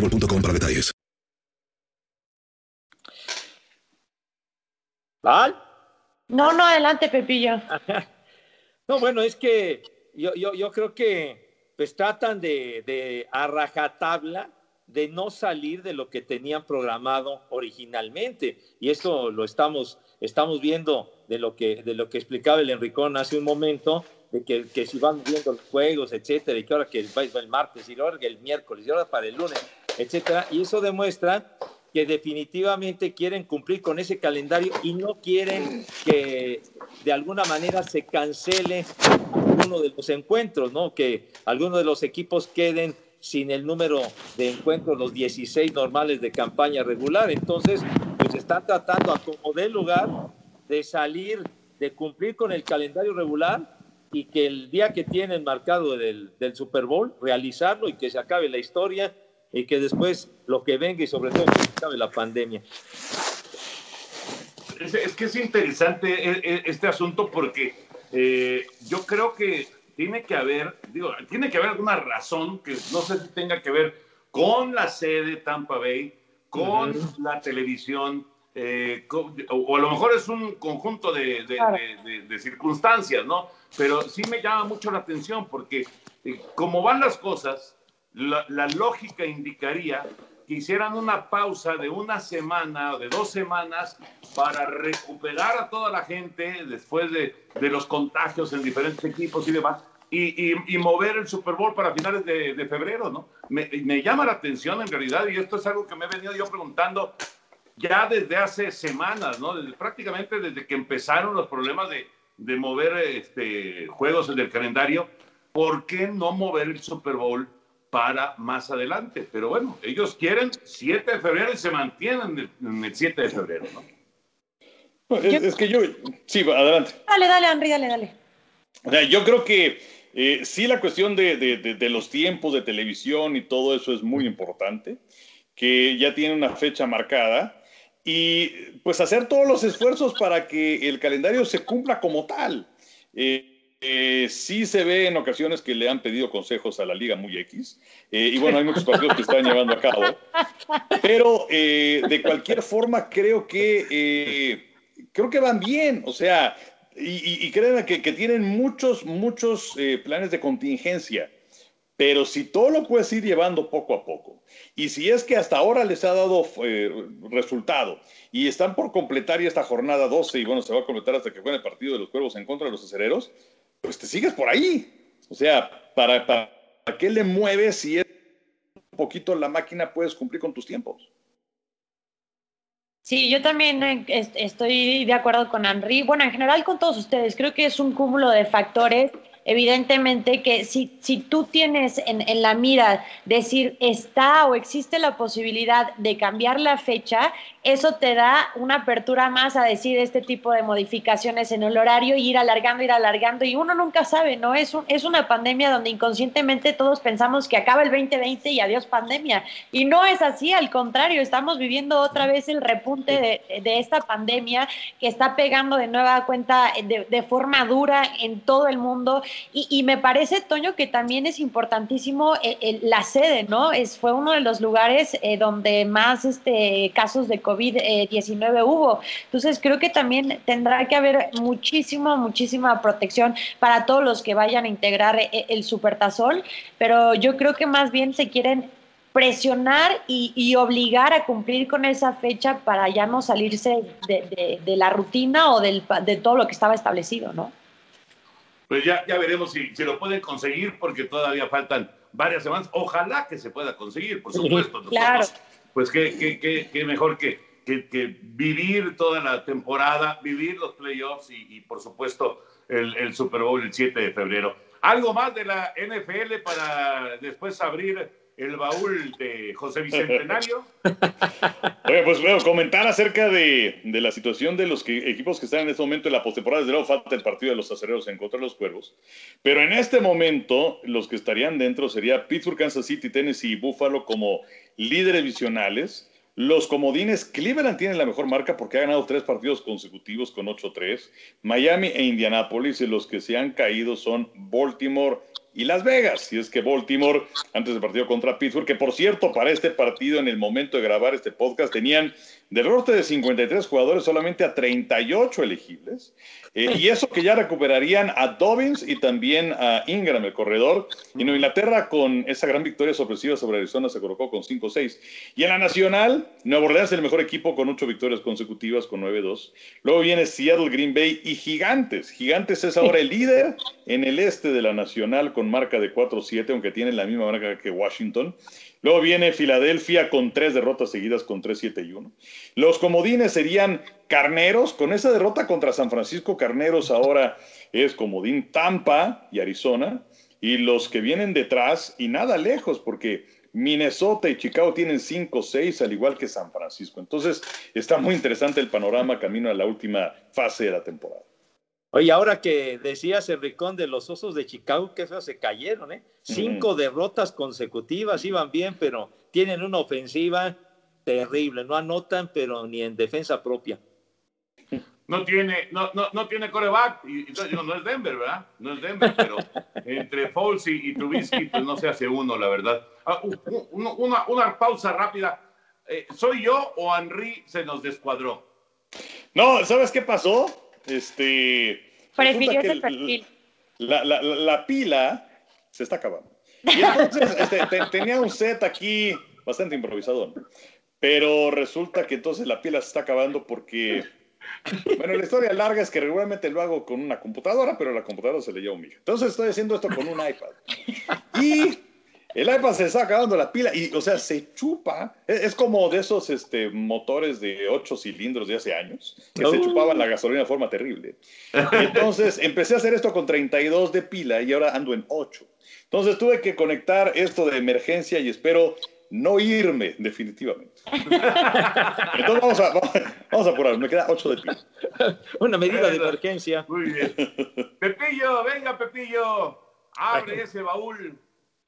[0.00, 0.92] para detalles.
[5.22, 5.62] ¿Val?
[6.28, 7.60] No, no, adelante, Pepillo.
[8.88, 9.82] no, bueno, es que
[10.14, 14.50] yo, yo, yo creo que pues tratan de, de a rajatabla
[14.86, 18.58] de no salir de lo que tenían programado originalmente.
[18.80, 23.16] Y esto lo estamos, estamos viendo de lo, que, de lo que explicaba el Enricón
[23.16, 26.88] hace un momento, de que, que si van viendo los juegos, etcétera, y que ahora
[26.88, 29.58] que el, el martes, y ahora que el miércoles, y ahora para el lunes,
[29.98, 30.46] etcétera.
[30.50, 31.58] Y eso demuestra
[31.94, 36.60] que definitivamente quieren cumplir con ese calendario y no quieren que
[37.04, 38.84] de alguna manera se cancele
[39.32, 40.92] alguno de los encuentros, ¿no?
[40.92, 44.02] Que algunos de los equipos queden sin el número
[44.36, 47.30] de encuentros, los 16 normales de campaña regular.
[47.30, 47.80] Entonces,
[48.18, 50.08] pues están tratando a como de lugar
[50.68, 51.44] de salir,
[51.78, 53.78] de cumplir con el calendario regular
[54.12, 58.18] y que el día que tienen marcado del, del Super Bowl, realizarlo y que se
[58.18, 59.14] acabe la historia
[59.54, 62.60] y que después lo que venga y sobre todo que acabe la pandemia.
[64.80, 67.74] Es, que es interesante e, e, este asunto porque
[68.10, 73.00] eh, yo creo que tiene que haber, digo, tiene que haber alguna razón que no
[73.00, 76.12] sé si tenga que ver con la sede Tampa Bay,
[76.50, 81.44] con la televisión, eh, o, a lo mejor es un conjunto de,
[82.28, 83.50] de, circunstancias, ¿no?
[83.76, 85.84] Pero sí me llama mucho la atención porque
[86.24, 87.76] eh, como van las cosas,
[88.14, 90.04] la, lógica indicaría
[90.46, 93.98] que hicieran una pausa de una semana o de dos semanas
[94.34, 99.52] para recuperar a toda la gente después de, de, los contagios en diferentes equipos y
[99.52, 103.28] demás, y, y, mover el Super Bowl para finales de, de febrero, ¿no?
[103.48, 106.34] Me, me, llama la atención en realidad, y esto es algo que me he venido
[106.36, 107.14] yo preguntando
[107.76, 109.54] ya desde hace semanas, ¿no?
[109.54, 115.08] Desde, prácticamente desde que empezaron los problemas de, de mover este, juegos en el calendario,
[115.50, 117.48] ¿por qué no mover el Super Bowl
[117.94, 119.24] para más adelante?
[119.30, 123.66] Pero bueno, ellos quieren 7 de febrero y se mantienen en el 7 de febrero,
[123.72, 125.16] ¿no?
[125.18, 125.78] Es, que yo,
[126.26, 126.90] sí, adelante.
[127.06, 128.10] Dale, dale, Henry, dale, dale.
[128.82, 129.80] O sea, yo creo que
[130.12, 134.02] eh, sí la cuestión de, de, de, los tiempos de televisión y todo eso es
[134.02, 134.96] muy importante,
[135.54, 137.62] que ya tiene una fecha marcada
[138.02, 138.48] y
[138.82, 142.66] pues hacer todos los esfuerzos para que el calendario se cumpla como tal.
[143.14, 143.53] Eh,
[143.84, 147.36] eh, sí se ve en ocasiones que le han pedido consejos a la liga muy
[147.38, 150.16] X, eh, y bueno, hay muchos partidos que están llevando a cabo,
[151.02, 154.64] pero de cualquier forma creo que,
[155.12, 156.56] creo que van bien, o sea,
[156.96, 161.30] y, créanme que, tienen muchos, muchos planes de contingencia.
[161.96, 164.42] Pero si todo lo puedes ir llevando poco a poco,
[164.74, 166.90] y si es que hasta ahora les ha dado eh,
[167.30, 168.00] resultado,
[168.32, 171.32] y están por completar ya esta jornada 12, y bueno, se va a completar hasta
[171.32, 173.30] que juegue el partido de los cuervos en contra de los acereros,
[173.84, 174.90] pues te sigues por ahí.
[175.28, 176.50] O sea, ¿para, para,
[176.98, 178.06] qué le mueves si es
[178.74, 181.10] un poquito la máquina puedes cumplir con tus tiempos?
[183.02, 186.02] Sí, yo también eh, estoy de acuerdo con Henry.
[186.02, 189.12] Bueno, en general con todos ustedes, creo que es un cúmulo de factores
[189.44, 195.16] evidentemente que si, si tú tienes en, en, la mira decir está o existe la
[195.16, 200.52] posibilidad de cambiar la fecha, eso te da una apertura más a decir este tipo
[200.52, 204.54] de modificaciones en el horario y ir alargando, ir alargando y uno nunca sabe, ¿no?
[204.54, 208.86] Es, un, es una pandemia donde inconscientemente todos pensamos que acaba el 2020 y adiós
[208.86, 209.44] pandemia.
[209.72, 214.00] Y no es así, al contrario, estamos viviendo otra vez el repunte de, de esta
[214.00, 214.68] pandemia
[215.00, 219.22] que está pegando de nueva cuenta de, de forma dura en todo el mundo
[219.52, 223.72] y, me parece, Toño, que también es importantísimo eh, la sede, ¿no?
[223.72, 229.00] Es, fue uno de los lugares eh, donde más este, casos de COVID-19 hubo.
[229.26, 234.64] Entonces, creo que también tendrá que haber muchísima, muchísima protección para todos los que vayan
[234.64, 236.42] a integrar eh, el supertazón,
[236.78, 238.70] pero yo creo que más bien se quieren
[239.14, 245.52] presionar y, obligar a cumplir con esa fecha para ya no salirse de, la rutina
[245.52, 247.52] o del, de todo lo que estaba establecido, ¿no?
[248.74, 252.68] Pues ya, ya veremos si, si lo pueden conseguir, porque todavía faltan varias semanas.
[252.72, 254.82] Ojalá que se pueda conseguir, por supuesto.
[254.88, 255.24] claro.
[255.72, 260.72] Pues qué, qué, qué, qué mejor que, que, que, vivir toda la temporada, vivir los
[260.72, 264.56] playoffs y, y por supuesto, el, el, Super Bowl el 7 de febrero.
[264.80, 270.64] ¿Algo más de la NFL para después abrir el baúl de José Bicentenario.
[271.88, 275.68] Oye, pues bueno, comentar acerca de, de, la situación de los equipos que están en
[275.68, 276.62] este momento en la postemporada.
[276.62, 278.94] Desde luego falta el partido de los acereros en contra de los cuervos.
[279.42, 284.04] Pero en este momento, los que estarían dentro sería Pittsburgh, Kansas City, Tennessee y Buffalo
[284.04, 284.40] como
[284.76, 286.10] líderes divisionales.
[286.36, 291.08] Los comodines, Cleveland tiene la mejor marca porque ha ganado tres partidos consecutivos con 8-3.
[291.42, 295.18] Miami e Indianapolis, y los que se han caído son Baltimore
[295.54, 296.32] y Las Vegas.
[296.32, 300.18] Y es que Baltimore, antes del partido contra Pittsburgh, que por cierto, para este partido,
[300.18, 302.12] en el momento de grabar este podcast, tenían
[302.50, 306.14] del norte de 53 jugadores solamente a 38 elegibles.
[306.56, 310.88] Eh, y eso que ya recuperarían a Dobbins y también a Ingram, el corredor.
[311.18, 314.98] Y Nueva Inglaterra, con esa gran victoria sorpresiva sobre Arizona, se colocó con 5-6.
[315.34, 319.50] Y en la Nacional, Nueva Orleans el mejor equipo con 8 victorias consecutivas con 9-2.
[319.82, 322.10] Luego viene Seattle, Green Bay y Gigantes.
[322.10, 326.50] Gigantes es ahora el líder en el este de la Nacional con marca de 4-7,
[326.50, 328.32] aunque tiene la misma marca que Washington.
[328.84, 332.12] Luego viene Filadelfia con tres derrotas seguidas con 3-7 y 1.
[332.54, 337.38] Los comodines serían Carneros, con esa derrota contra San Francisco, Carneros ahora
[337.72, 340.04] es comodín Tampa y Arizona.
[340.42, 345.94] Y los que vienen detrás y nada lejos, porque Minnesota y Chicago tienen 5-6, al
[345.94, 347.00] igual que San Francisco.
[347.00, 347.40] Entonces
[347.72, 351.22] está muy interesante el panorama camino a la última fase de la temporada.
[351.96, 356.02] Oye, ahora que decías, Enricón, de los Osos de Chicago, que se cayeron, ¿eh?
[356.22, 360.56] Cinco derrotas consecutivas, iban bien, pero tienen una ofensiva
[361.04, 363.78] terrible, no anotan, pero ni en defensa propia.
[365.06, 368.44] No tiene, no, no, no tiene coreback, y, no es Denver, ¿verdad?
[368.58, 369.36] No es Denver, pero
[369.84, 372.84] entre Foles y, Trubisky, pues no se hace uno, la verdad.
[373.06, 373.20] Ah,
[373.70, 375.40] una, una, pausa rápida.
[375.86, 378.44] Eh, ¿Soy yo o Henry se nos descuadró?
[379.32, 380.63] No, ¿sabes qué pasó?
[380.86, 381.92] Este.
[382.16, 383.26] Prefirió ese perfil.
[383.78, 385.28] La, la, la, pila
[385.70, 386.30] se está acabando.
[386.62, 390.32] Y entonces este, tenía un set aquí bastante improvisado.
[391.00, 394.04] Pero resulta que entonces la pila se está acabando porque
[394.98, 398.40] Bueno, la historia larga es que regularmente lo hago con una computadora, pero la computadora
[398.40, 398.98] se le lleva un millón.
[398.98, 400.50] Entonces estoy haciendo esto con un iPad.
[401.40, 401.78] Y
[402.34, 405.14] el iPad se está acabando la pila y, o sea, se chupa.
[405.26, 409.60] Es, es como de esos este, motores de 8 cilindros de hace años, que se
[409.60, 411.14] chupaban la gasolina de forma terrible.
[411.72, 415.46] Entonces empecé a hacer esto con 32 de pila y ahora ando en 8.
[415.84, 418.74] Entonces tuve que conectar esto de emergencia y espero
[419.10, 420.82] no irme definitivamente.
[420.92, 422.72] Entonces vamos a,
[423.30, 424.58] vamos a apurar, me queda 8 de pila.
[425.38, 426.64] Una medida de emergencia.
[426.68, 427.14] Muy bien.
[427.78, 429.60] Pepillo, venga, Pepillo.
[429.96, 431.16] Abre ese baúl.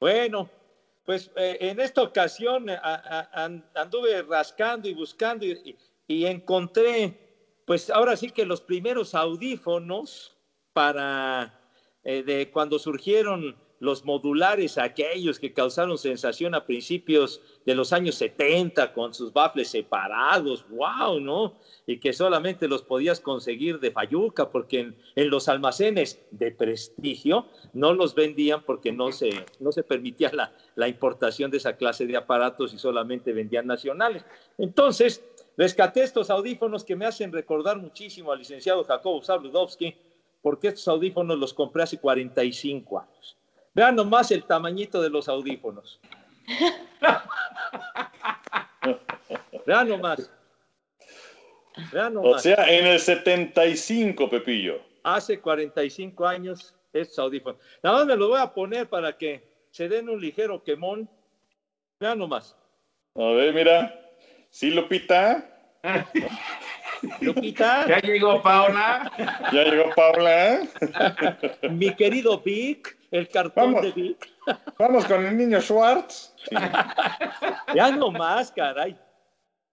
[0.01, 0.53] Bueno,
[1.05, 2.79] pues eh, en esta ocasión eh,
[3.75, 7.19] anduve rascando y buscando y, y encontré,
[7.65, 10.37] pues ahora sí que los primeros audífonos
[10.73, 11.57] para
[12.03, 18.15] eh, de cuando surgieron los modulares, aquellos que causaron sensación a principios de los años
[18.15, 21.55] 70 con sus baffles separados, wow, ¿no?
[21.87, 27.93] Y que solamente los podías conseguir de Fayuca porque en, los almacenes de prestigio no
[27.93, 32.17] los vendían porque no se, no se permitía la, la importación de esa clase de
[32.17, 34.25] aparatos y solamente vendían nacionales.
[34.59, 35.23] Entonces,
[35.57, 39.95] rescaté estos audífonos que me hacen recordar muchísimo al licenciado Jacobo Zabludowski,
[40.41, 43.37] porque estos audífonos los compré hace 45 años.
[43.77, 46.01] Vean nomás el tamañito de los audífonos.
[49.67, 50.31] Vean nomás.
[51.93, 52.43] Vean O nomás.
[52.43, 54.81] sea, en el 75, Pepillo.
[55.03, 57.61] Hace 45 años estos audífonos.
[57.83, 61.07] Nada más me los voy a poner para que se den un ligero quemón.
[62.01, 62.57] Vean nomás.
[63.15, 63.95] A ver, mira.
[64.49, 65.45] Sí, Lupita.
[67.21, 67.87] Lupita.
[67.87, 69.13] Ya llegó Paola.
[69.53, 70.63] Ya llegó Paula.
[71.71, 73.83] Mi querido Vic, el cartón Vamos.
[73.83, 74.31] de Vic.
[74.79, 76.35] Vamos con el niño Schwartz.
[77.75, 78.97] Ya nomás, caray.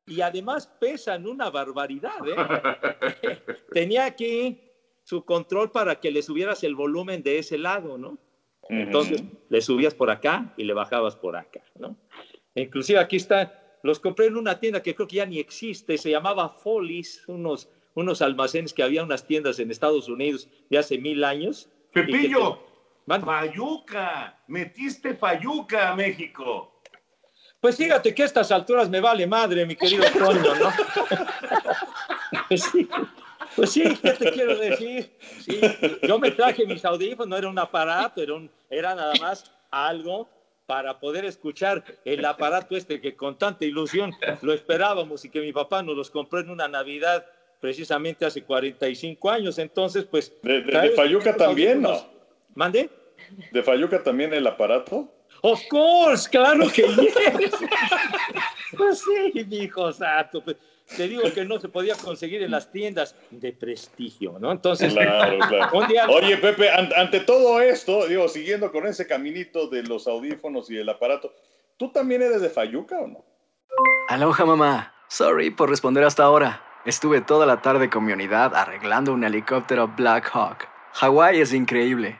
[0.06, 3.41] Y además pesan una barbaridad, ¿eh?
[3.73, 4.60] Tenía aquí
[5.03, 8.17] su control para que le subieras el volumen de ese lado, ¿no?
[8.69, 11.97] Entonces le subías por acá y le bajabas por acá, ¿no?
[12.56, 16.12] Inclusive aquí está, los compré en una tienda que creo que ya ni existe, se
[16.12, 21.23] llamaba Follies, unos, unos almacenes que había unas tiendas en Estados Unidos de hace mil
[21.23, 21.69] años.
[21.93, 22.72] y que Pepillo.
[23.19, 24.37] Te- Fayuca.
[24.47, 26.81] Metiste Fayuca a México.
[27.59, 30.69] Pues fíjate que a estas alturas me vale madre, mi querido Toño, ¿no?
[32.49, 32.89] pues sí,
[33.55, 35.11] pues sí, ¿qué te quiero decir?
[35.39, 35.61] Sí,
[36.05, 40.29] yo me traje mis audífonos, no era un aparato, era, un, era nada más algo
[40.65, 44.11] para poder escuchar el aparato este que con tanta ilusión
[44.41, 47.25] lo esperábamos y que mi papá nos los compró en una Navidad
[47.59, 49.57] precisamente hace 45 años.
[49.57, 50.33] Entonces, pues...
[50.41, 52.11] De, de- de Fayuca también, ¿no?
[52.55, 52.89] ¿Mande?
[53.51, 55.09] ¿De Fayuca también el aparato?
[55.41, 57.15] Of course, claro que yes.
[58.77, 60.43] Pues sí, mi hijo santo.
[60.43, 60.57] pues,
[60.95, 64.51] te digo que no se podía conseguir en las tiendas de prestigio, ¿no?
[64.51, 65.77] Entonces, Claro, claro.
[65.77, 70.07] un día- Oye, Pepe, an- ante todo esto, digo, siguiendo con ese caminito de los
[70.07, 71.33] audífonos y el aparato,
[71.77, 73.25] ¿tú también eres de Fayuca o no?
[74.09, 74.93] Aloha mamá.
[75.07, 76.61] Sorry por responder hasta ahora.
[76.85, 80.67] Estuve toda la tarde con mi unidad arreglando un helicóptero Black Hawk.
[80.93, 82.19] Hawái es increíble.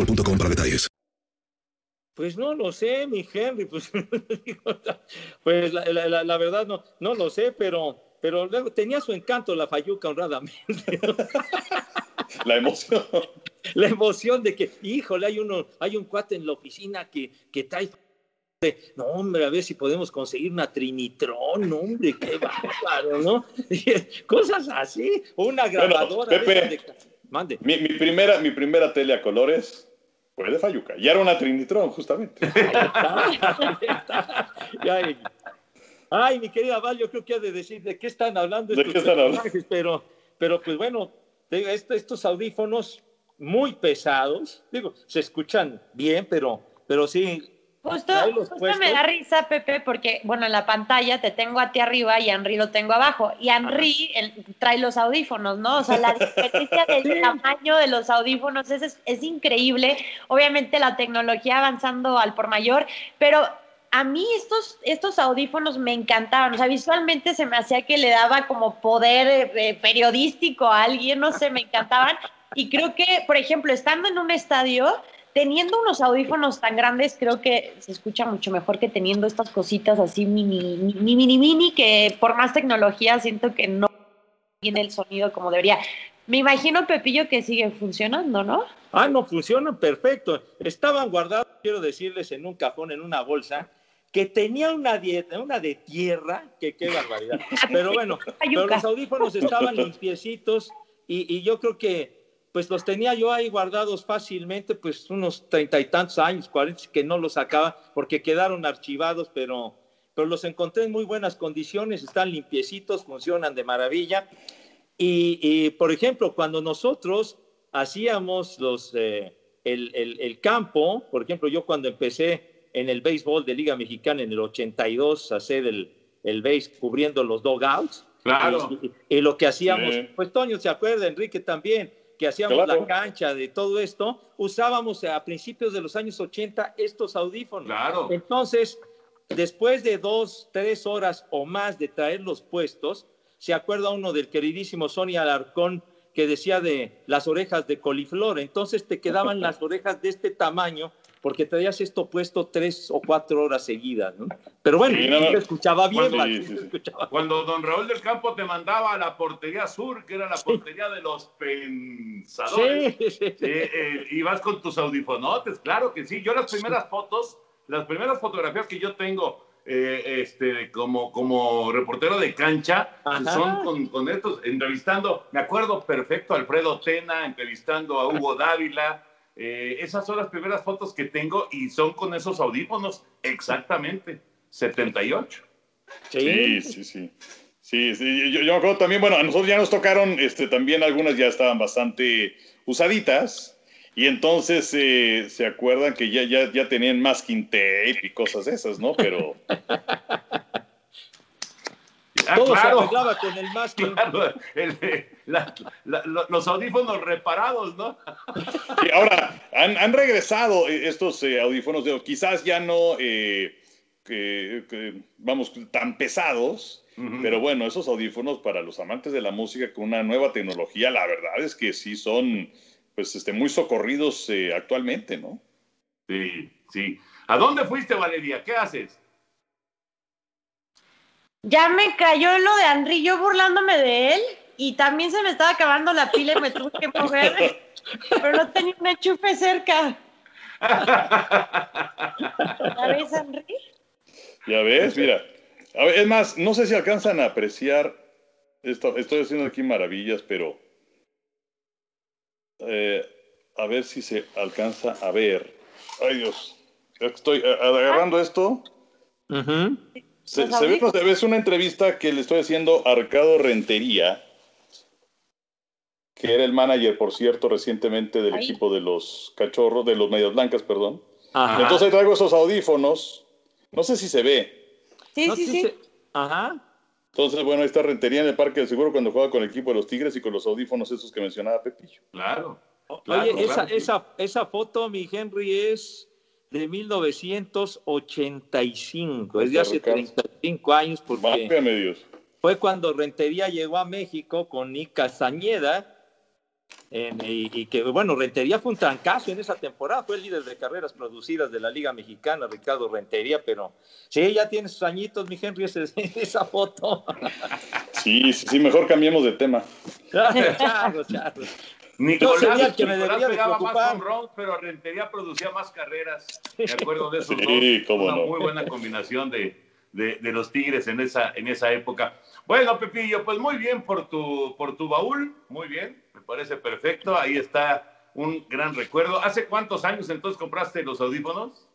[0.05, 0.87] boostmobile.com para detalles.
[2.13, 3.91] Pues no lo sé, mi Henry, pues,
[5.43, 9.55] pues la, la, la, verdad no, no lo sé, pero, pero luego tenía su encanto
[9.55, 10.99] la Fayuca honradamente.
[12.45, 13.03] La emoción.
[13.73, 17.65] La emoción de que, híjole, hay uno, hay un cuate en la oficina que, que
[17.65, 17.89] trae
[18.95, 23.45] no, hombre, a ver si podemos conseguir una Trinitron, hombre, qué bárbaro, ¿no?
[24.27, 26.29] Cosas así, una grabadora.
[26.29, 26.79] Pepe, de...
[27.31, 27.57] Mande.
[27.61, 29.90] Mi, mi, primera, mi primera tele a colores
[30.41, 32.51] fue de Fayuca, y era una Trinitron, justamente.
[34.83, 35.17] Ay,
[36.09, 38.85] ay, mi querida Val, yo creo que ha de decir de qué están hablando estos
[38.85, 39.41] ¿De qué están hablando?
[39.69, 40.03] Pero,
[40.37, 41.11] pero pues bueno,
[41.49, 43.01] estos audífonos
[43.37, 47.41] muy pesados, digo, se escuchan bien, pero, pero sí.
[47.83, 51.79] Justo, justo me da risa, Pepe, porque, bueno, en la pantalla te tengo a ti
[51.79, 53.33] arriba y a Henry lo tengo abajo.
[53.39, 54.13] Y Henry
[54.59, 55.79] trae los audífonos, ¿no?
[55.79, 59.97] O sea, la diferencia del tamaño de los audífonos es, es increíble.
[60.27, 62.85] Obviamente la tecnología avanzando al por mayor,
[63.17, 63.49] pero
[63.91, 68.09] a mí estos, estos audífonos me encantaban, o sea, visualmente se me hacía que le
[68.09, 72.15] daba como poder eh, periodístico a alguien, no sé, me encantaban.
[72.55, 75.01] Y creo que, por ejemplo, estando en un estadio,
[75.33, 79.99] teniendo unos audífonos tan grandes, creo que se escucha mucho mejor que teniendo estas cositas
[79.99, 83.87] así mini, mini, mini, mini, que por más tecnología siento que no
[84.59, 85.79] tiene el sonido como debería.
[86.27, 88.65] Me imagino, Pepillo, que sigue funcionando, ¿no?
[88.91, 90.43] Ah, no, funcionan perfecto.
[90.59, 93.69] Estaban guardados, quiero decirles, en un cajón, en una bolsa,
[94.11, 97.39] que tenía una dieta, una de tierra, que qué barbaridad.
[97.71, 100.69] Pero bueno, pero los audífonos estaban limpiecitos
[101.07, 102.20] y, y, yo creo que
[102.51, 107.03] pues los tenía yo ahí guardados fácilmente, pues unos treinta y tantos años, cuarenta, que
[107.03, 109.75] no los sacaba porque quedaron archivados, pero,
[110.13, 114.29] pero los encontré en muy buenas condiciones, están limpiecitos, funcionan de maravilla.
[114.97, 117.37] Y, y por ejemplo, cuando nosotros
[117.71, 119.33] hacíamos los, eh,
[119.63, 124.21] el, el, el campo, por ejemplo, yo cuando empecé en el béisbol de Liga Mexicana
[124.21, 125.91] en el 82, hacer el,
[126.23, 128.05] el base cubriendo los dogouts.
[128.23, 128.69] Claro.
[128.81, 130.07] Y, y lo que hacíamos, sí.
[130.15, 131.91] pues Toño se acuerda, Enrique también,
[132.21, 132.81] que hacíamos claro.
[132.81, 137.65] la cancha de todo esto, usábamos a principios de los años 80 estos audífonos.
[137.65, 138.09] Claro.
[138.11, 138.77] Entonces,
[139.29, 143.07] después de dos, tres horas o más de traerlos puestos,
[143.39, 148.37] se acuerda uno del queridísimo Sonia Alarcón que decía de las orejas de coliflor.
[148.37, 150.91] Entonces te quedaban las orejas de este tamaño
[151.21, 154.27] porque traías esto puesto tres o cuatro horas seguidas, ¿no?
[154.63, 156.09] Pero bueno, sí, escuchaba bien.
[156.09, 160.05] Cuando, sí, sí, escuchaba cuando don Raúl del Campo te mandaba a la portería sur,
[160.05, 166.05] que era la portería de los pensadores, eh, eh, ibas con tus audifonotes, claro que
[166.05, 166.21] sí.
[166.23, 172.17] Yo las primeras fotos, las primeras fotografías que yo tengo eh, este, como, como reportero
[172.17, 173.31] de cancha, Ajá.
[173.31, 179.05] son con, con, estos, entrevistando, me acuerdo perfecto, Alfredo Tena, entrevistando a Hugo Dávila,
[179.43, 184.21] eh, esas son las primeras fotos que tengo y son con esos audífonos, exactamente,
[184.51, 185.43] 78.
[186.09, 187.11] Sí, sí, sí.
[187.59, 188.31] Sí, sí.
[188.31, 191.25] Yo, yo, me acuerdo también, bueno, a nosotros ya nos tocaron, este, también algunas ya
[191.25, 192.35] estaban bastante
[192.65, 193.57] usaditas,
[193.95, 198.79] y entonces eh, se acuerdan que ya, ya, ya tenían masking tape y cosas esas,
[198.79, 198.93] ¿no?
[198.93, 199.35] Pero...
[202.27, 202.77] Ah, Todo claro.
[202.77, 203.93] se arreglaba con el masking.
[203.93, 205.53] Claro, el, la,
[205.85, 207.97] la, los audífonos reparados, ¿no?
[208.85, 213.59] Y ahora, han, han, regresado estos eh, audífonos, de, quizás ya no, eh,
[214.03, 217.21] que, que, vamos, tan pesados, uh -huh.
[217.21, 221.05] pero bueno, esos audífonos para los amantes de la música con una nueva tecnología, la
[221.07, 222.49] verdad es que sí son,
[222.95, 225.41] pues, este, muy socorridos eh, actualmente, ¿no?
[226.07, 226.99] Sí, sí.
[227.27, 228.43] ¿A dónde fuiste, Valeria?
[228.43, 229.00] ¿Qué haces?
[231.43, 234.21] Ya me cayó lo de Henry, yo burlándome de él
[234.57, 237.59] y también se me estaba acabando la pila y me tuve que mover,
[238.09, 239.97] pero no tenía un enchufe cerca.
[240.61, 242.07] ¿Ya
[242.87, 243.45] ves, Henry?
[244.45, 245.25] Ya ves, mira.
[245.75, 247.95] A ver, es más, no sé si alcanzan a apreciar
[248.61, 248.95] esto.
[248.97, 250.59] Estoy haciendo aquí maravillas, pero
[252.59, 253.03] eh,
[253.57, 255.51] a ver si se alcanza a ver.
[256.01, 256.55] Ay, Dios.
[256.99, 258.63] Estoy eh, agarrando esto.
[259.29, 259.77] Uh -huh.
[260.23, 264.23] Se, se, ve, se, ve, es una entrevista que le estoy haciendo a Arcado Rentería,
[266.13, 268.43] que era el manager, por cierto, recientemente del Ahí.
[268.43, 271.01] equipo de los cachorros, de los medias blancas, perdón.
[271.33, 271.63] Ajá.
[271.63, 273.25] Entonces traigo esos audífonos.
[273.71, 274.85] No sé si se ve.
[275.15, 275.61] Sí, no, sí, sí.
[275.61, 275.75] Se...
[276.13, 276.63] Ajá.
[277.13, 279.71] Entonces, bueno, ahí está Rentería en el Parque del Seguro cuando juega con el equipo
[279.71, 282.01] de los Tigres y con los audífonos esos que mencionaba Pepillo.
[282.11, 282.59] Claro.
[283.03, 286.07] claro Oye, claro, esa, esa, esa foto, mi Henry, es
[286.51, 292.05] de 1985, es de hace 35 años, porque Dios.
[292.41, 295.97] fue cuando Rentería llegó a México con Nick Castañeda
[296.89, 300.91] y, que, bueno, Rentería fue un trancazo en esa temporada, fue el líder de carreras
[300.91, 303.71] producidas de la Liga Mexicana, Ricardo Rentería, pero
[304.09, 307.05] sí, ya tiene sus añitos, mi Henry, esa foto.
[307.93, 309.63] Sí, sí, mejor cambiemos de tema.
[312.01, 316.41] Nicolás, que me Nicolás pegaba más con Ron, pero Rentería producía más carreras.
[316.57, 317.99] Me acuerdo de esos sí, dos.
[317.99, 322.15] Una muy buena combinación de, de, de, los Tigres en esa, en esa época.
[322.47, 327.15] Bueno, Pepillo, pues muy bien por tu, por tu baúl, muy bien, me parece perfecto.
[327.15, 329.19] Ahí está un gran recuerdo.
[329.19, 331.67] ¿Hace cuántos años entonces compraste los audífonos?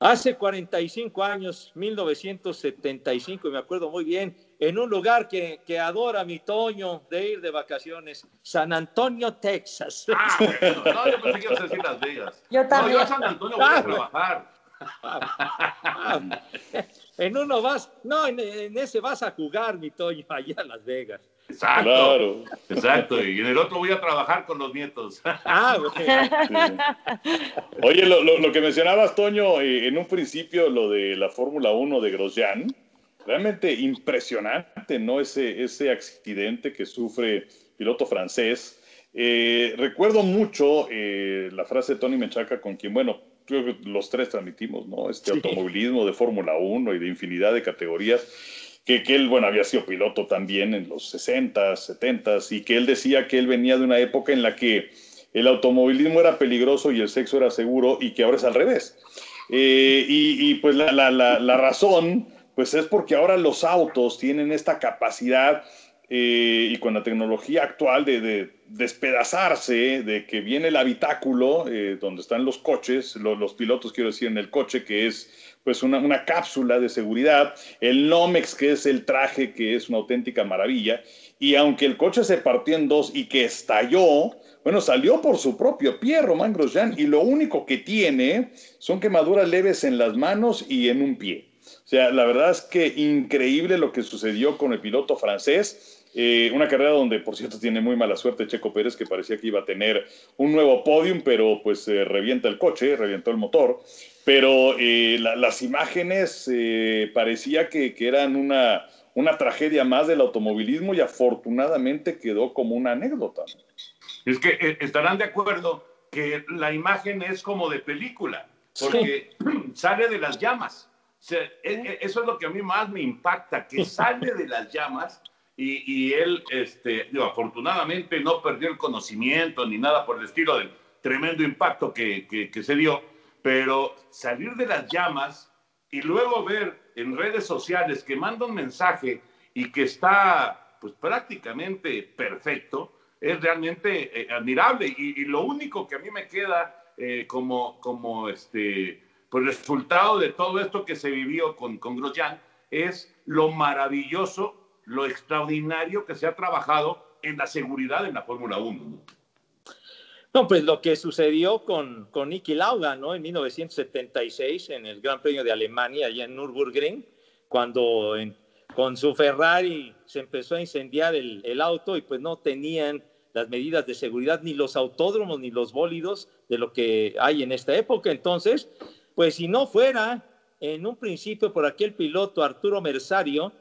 [0.00, 4.36] Hace 45 años, 1975, me acuerdo muy bien,
[4.68, 10.06] en un lugar que, que adora mi Toño de ir de vacaciones, San Antonio, Texas.
[10.14, 12.42] Ah, bueno, no, yo pensé que ibas a decir Las Vegas.
[12.50, 12.92] Yo también.
[12.92, 14.54] No, yo a San Antonio voy a trabajar.
[17.18, 18.38] en uno vas, no, en,
[18.76, 21.20] ese vas a jugar, mi Toño, allá a Las Vegas.
[21.48, 23.22] Exacto, exacto.
[23.22, 25.20] Y en el otro voy a trabajar con los nietos.
[25.24, 25.76] Ah,
[27.82, 32.10] Oye, lo, que mencionabas, Toño, eh, en un principio, lo de la Fórmula 1 de
[32.10, 32.74] Grosjean,
[33.26, 35.20] realmente impresionante, ¿no?
[35.20, 37.46] Ese, ese accidente que sufre
[37.76, 38.80] piloto francés.
[39.12, 44.10] Eh, recuerdo mucho eh, la frase de Tony Menchaca, con quien, bueno, creo que los
[44.10, 45.10] tres transmitimos, ¿no?
[45.10, 48.26] Este automovilismo de Fórmula 1 y de infinidad de categorías.
[48.84, 52.84] Que, que, él, bueno, había sido piloto también en los 60, 70 y que él
[52.84, 54.90] decía que él venía de una época en la que
[55.32, 58.98] el automovilismo era peligroso y el sexo era seguro y que ahora es al revés.
[59.48, 64.18] Eh, y, y, pues la, la, la, la, razón, pues es porque ahora los autos
[64.18, 65.64] tienen esta capacidad
[66.10, 72.22] eh, y con la tecnología actual de, despedazarse, de que viene el habitáculo, eh, donde
[72.22, 76.78] están los coches, los pilotos quiero decir en el coche, que es pues una, cápsula
[76.78, 81.02] de seguridad, el Nomex, que es el traje, que es una auténtica maravilla,
[81.38, 85.56] y aunque el coche se partió en dos y que estalló, bueno, salió por su
[85.56, 90.66] propio pie Román Grosjean, y lo único que tiene son quemaduras leves en las manos
[90.68, 91.53] y en un pie.
[91.84, 96.06] O sea, la verdad es que increíble lo que sucedió con el piloto francés.
[96.14, 99.48] Eh, una carrera donde, por cierto, tiene muy mala suerte Checo Pérez, que parecía que
[99.48, 100.06] iba a tener
[100.38, 103.82] un nuevo podium, pero pues eh, revienta el coche, revientó el motor.
[104.24, 106.50] Pero eh, las imágenes
[107.12, 112.92] parecía que, que eran una, una tragedia más del automovilismo y afortunadamente quedó como una
[112.92, 113.42] anécdota.
[114.24, 118.48] Es que estarán de acuerdo que la imagen es como de película,
[118.80, 119.30] porque
[119.74, 120.88] sale de las llamas.
[121.30, 124.72] E, e, eso es lo que a mí más me impacta, que sale de las
[124.72, 125.22] llamas
[125.56, 131.44] y, él, este, afortunadamente no perdió el conocimiento ni nada por el estilo del tremendo
[131.44, 133.02] impacto que, que, se dio,
[133.40, 135.52] pero salir de las llamas
[135.90, 139.22] y luego ver en redes sociales que manda un mensaje
[139.52, 144.92] y que está pues prácticamente perfecto, es realmente eh, admirable.
[144.98, 149.03] Y, lo único que a mí me queda eh, como, como este,
[149.34, 154.54] pues resultado de todo esto que se vivió con, con Grosjean es lo maravilloso,
[154.84, 159.02] lo extraordinario que se ha trabajado en la seguridad en la Fórmula 1.
[160.34, 160.46] ¿no?
[160.46, 163.12] pues lo que sucedió con, con Niki Lauda, ¿no?
[163.12, 167.04] En 1976, en el Gran Premio de Alemania, allá en Nürburgring,
[167.48, 168.14] cuando
[168.76, 173.48] con su Ferrari se empezó a incendiar el, el, auto y pues no tenían las
[173.48, 177.76] medidas de seguridad, ni los autódromos, ni los bólidos de lo que hay en esta
[177.76, 178.12] época.
[178.12, 178.68] Entonces,
[179.14, 180.24] pues si no fuera
[180.60, 183.52] en un principio por aquel piloto Arturo Mersario,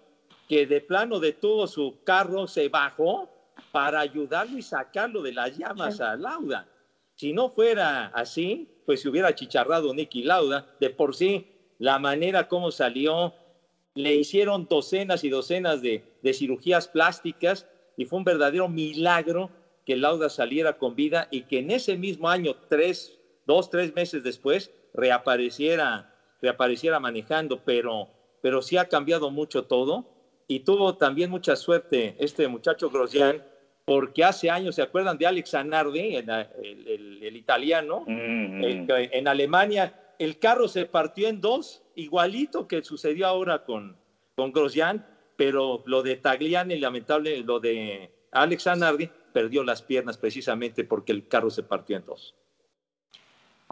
[0.48, 3.30] que de plano detuvo su carro, se bajó
[3.72, 6.68] para ayudarlo y sacarlo de las llamas a Lauda.
[7.16, 10.66] Si no fuera así, pues se hubiera chicharrado Nicky Lauda.
[10.80, 11.48] De por sí,
[11.78, 13.34] la manera como salió,
[13.96, 19.52] le hicieron docenas y docenas de, de cirugías plásticas y fue un verdadero milagro
[19.86, 24.24] que Lauda saliera con vida y que en ese mismo año, tres, dos, tres meses
[24.24, 28.10] después, reapareciera, reapareciera manejando, pero,
[28.42, 30.06] pero sí ha cambiado mucho todo
[30.48, 33.44] y tuvo también mucha suerte este muchacho Grosjean,
[33.86, 38.06] porque hace años, ¿se acuerdan de Alex Zanardi, el, italiano?
[38.08, 43.98] en Alemania el carro se partió en dos, igualito que sucedió ahora con,
[44.36, 50.84] con Grosjean, pero lo de Tagliani, lamentable, lo de Alex Zanardi, perdió las piernas precisamente
[50.84, 52.36] porque el carro se partió en dos.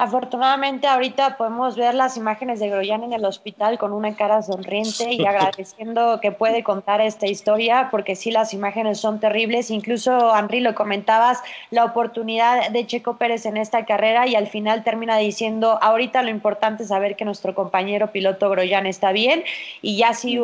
[0.02, 5.14] Afortunadamente ahorita podemos ver las imágenes de Groyan en el hospital con una cara sonriente
[5.14, 9.70] y agradeciendo que puede contar esta historia porque sí las imágenes son terribles.
[9.70, 14.84] Incluso, Henry, lo comentabas, la oportunidad de Checo Pérez en esta carrera y al final
[14.84, 19.43] termina diciendo, ahorita lo importante es saber que nuestro compañero piloto Groyan está bien
[19.84, 20.39] y ya si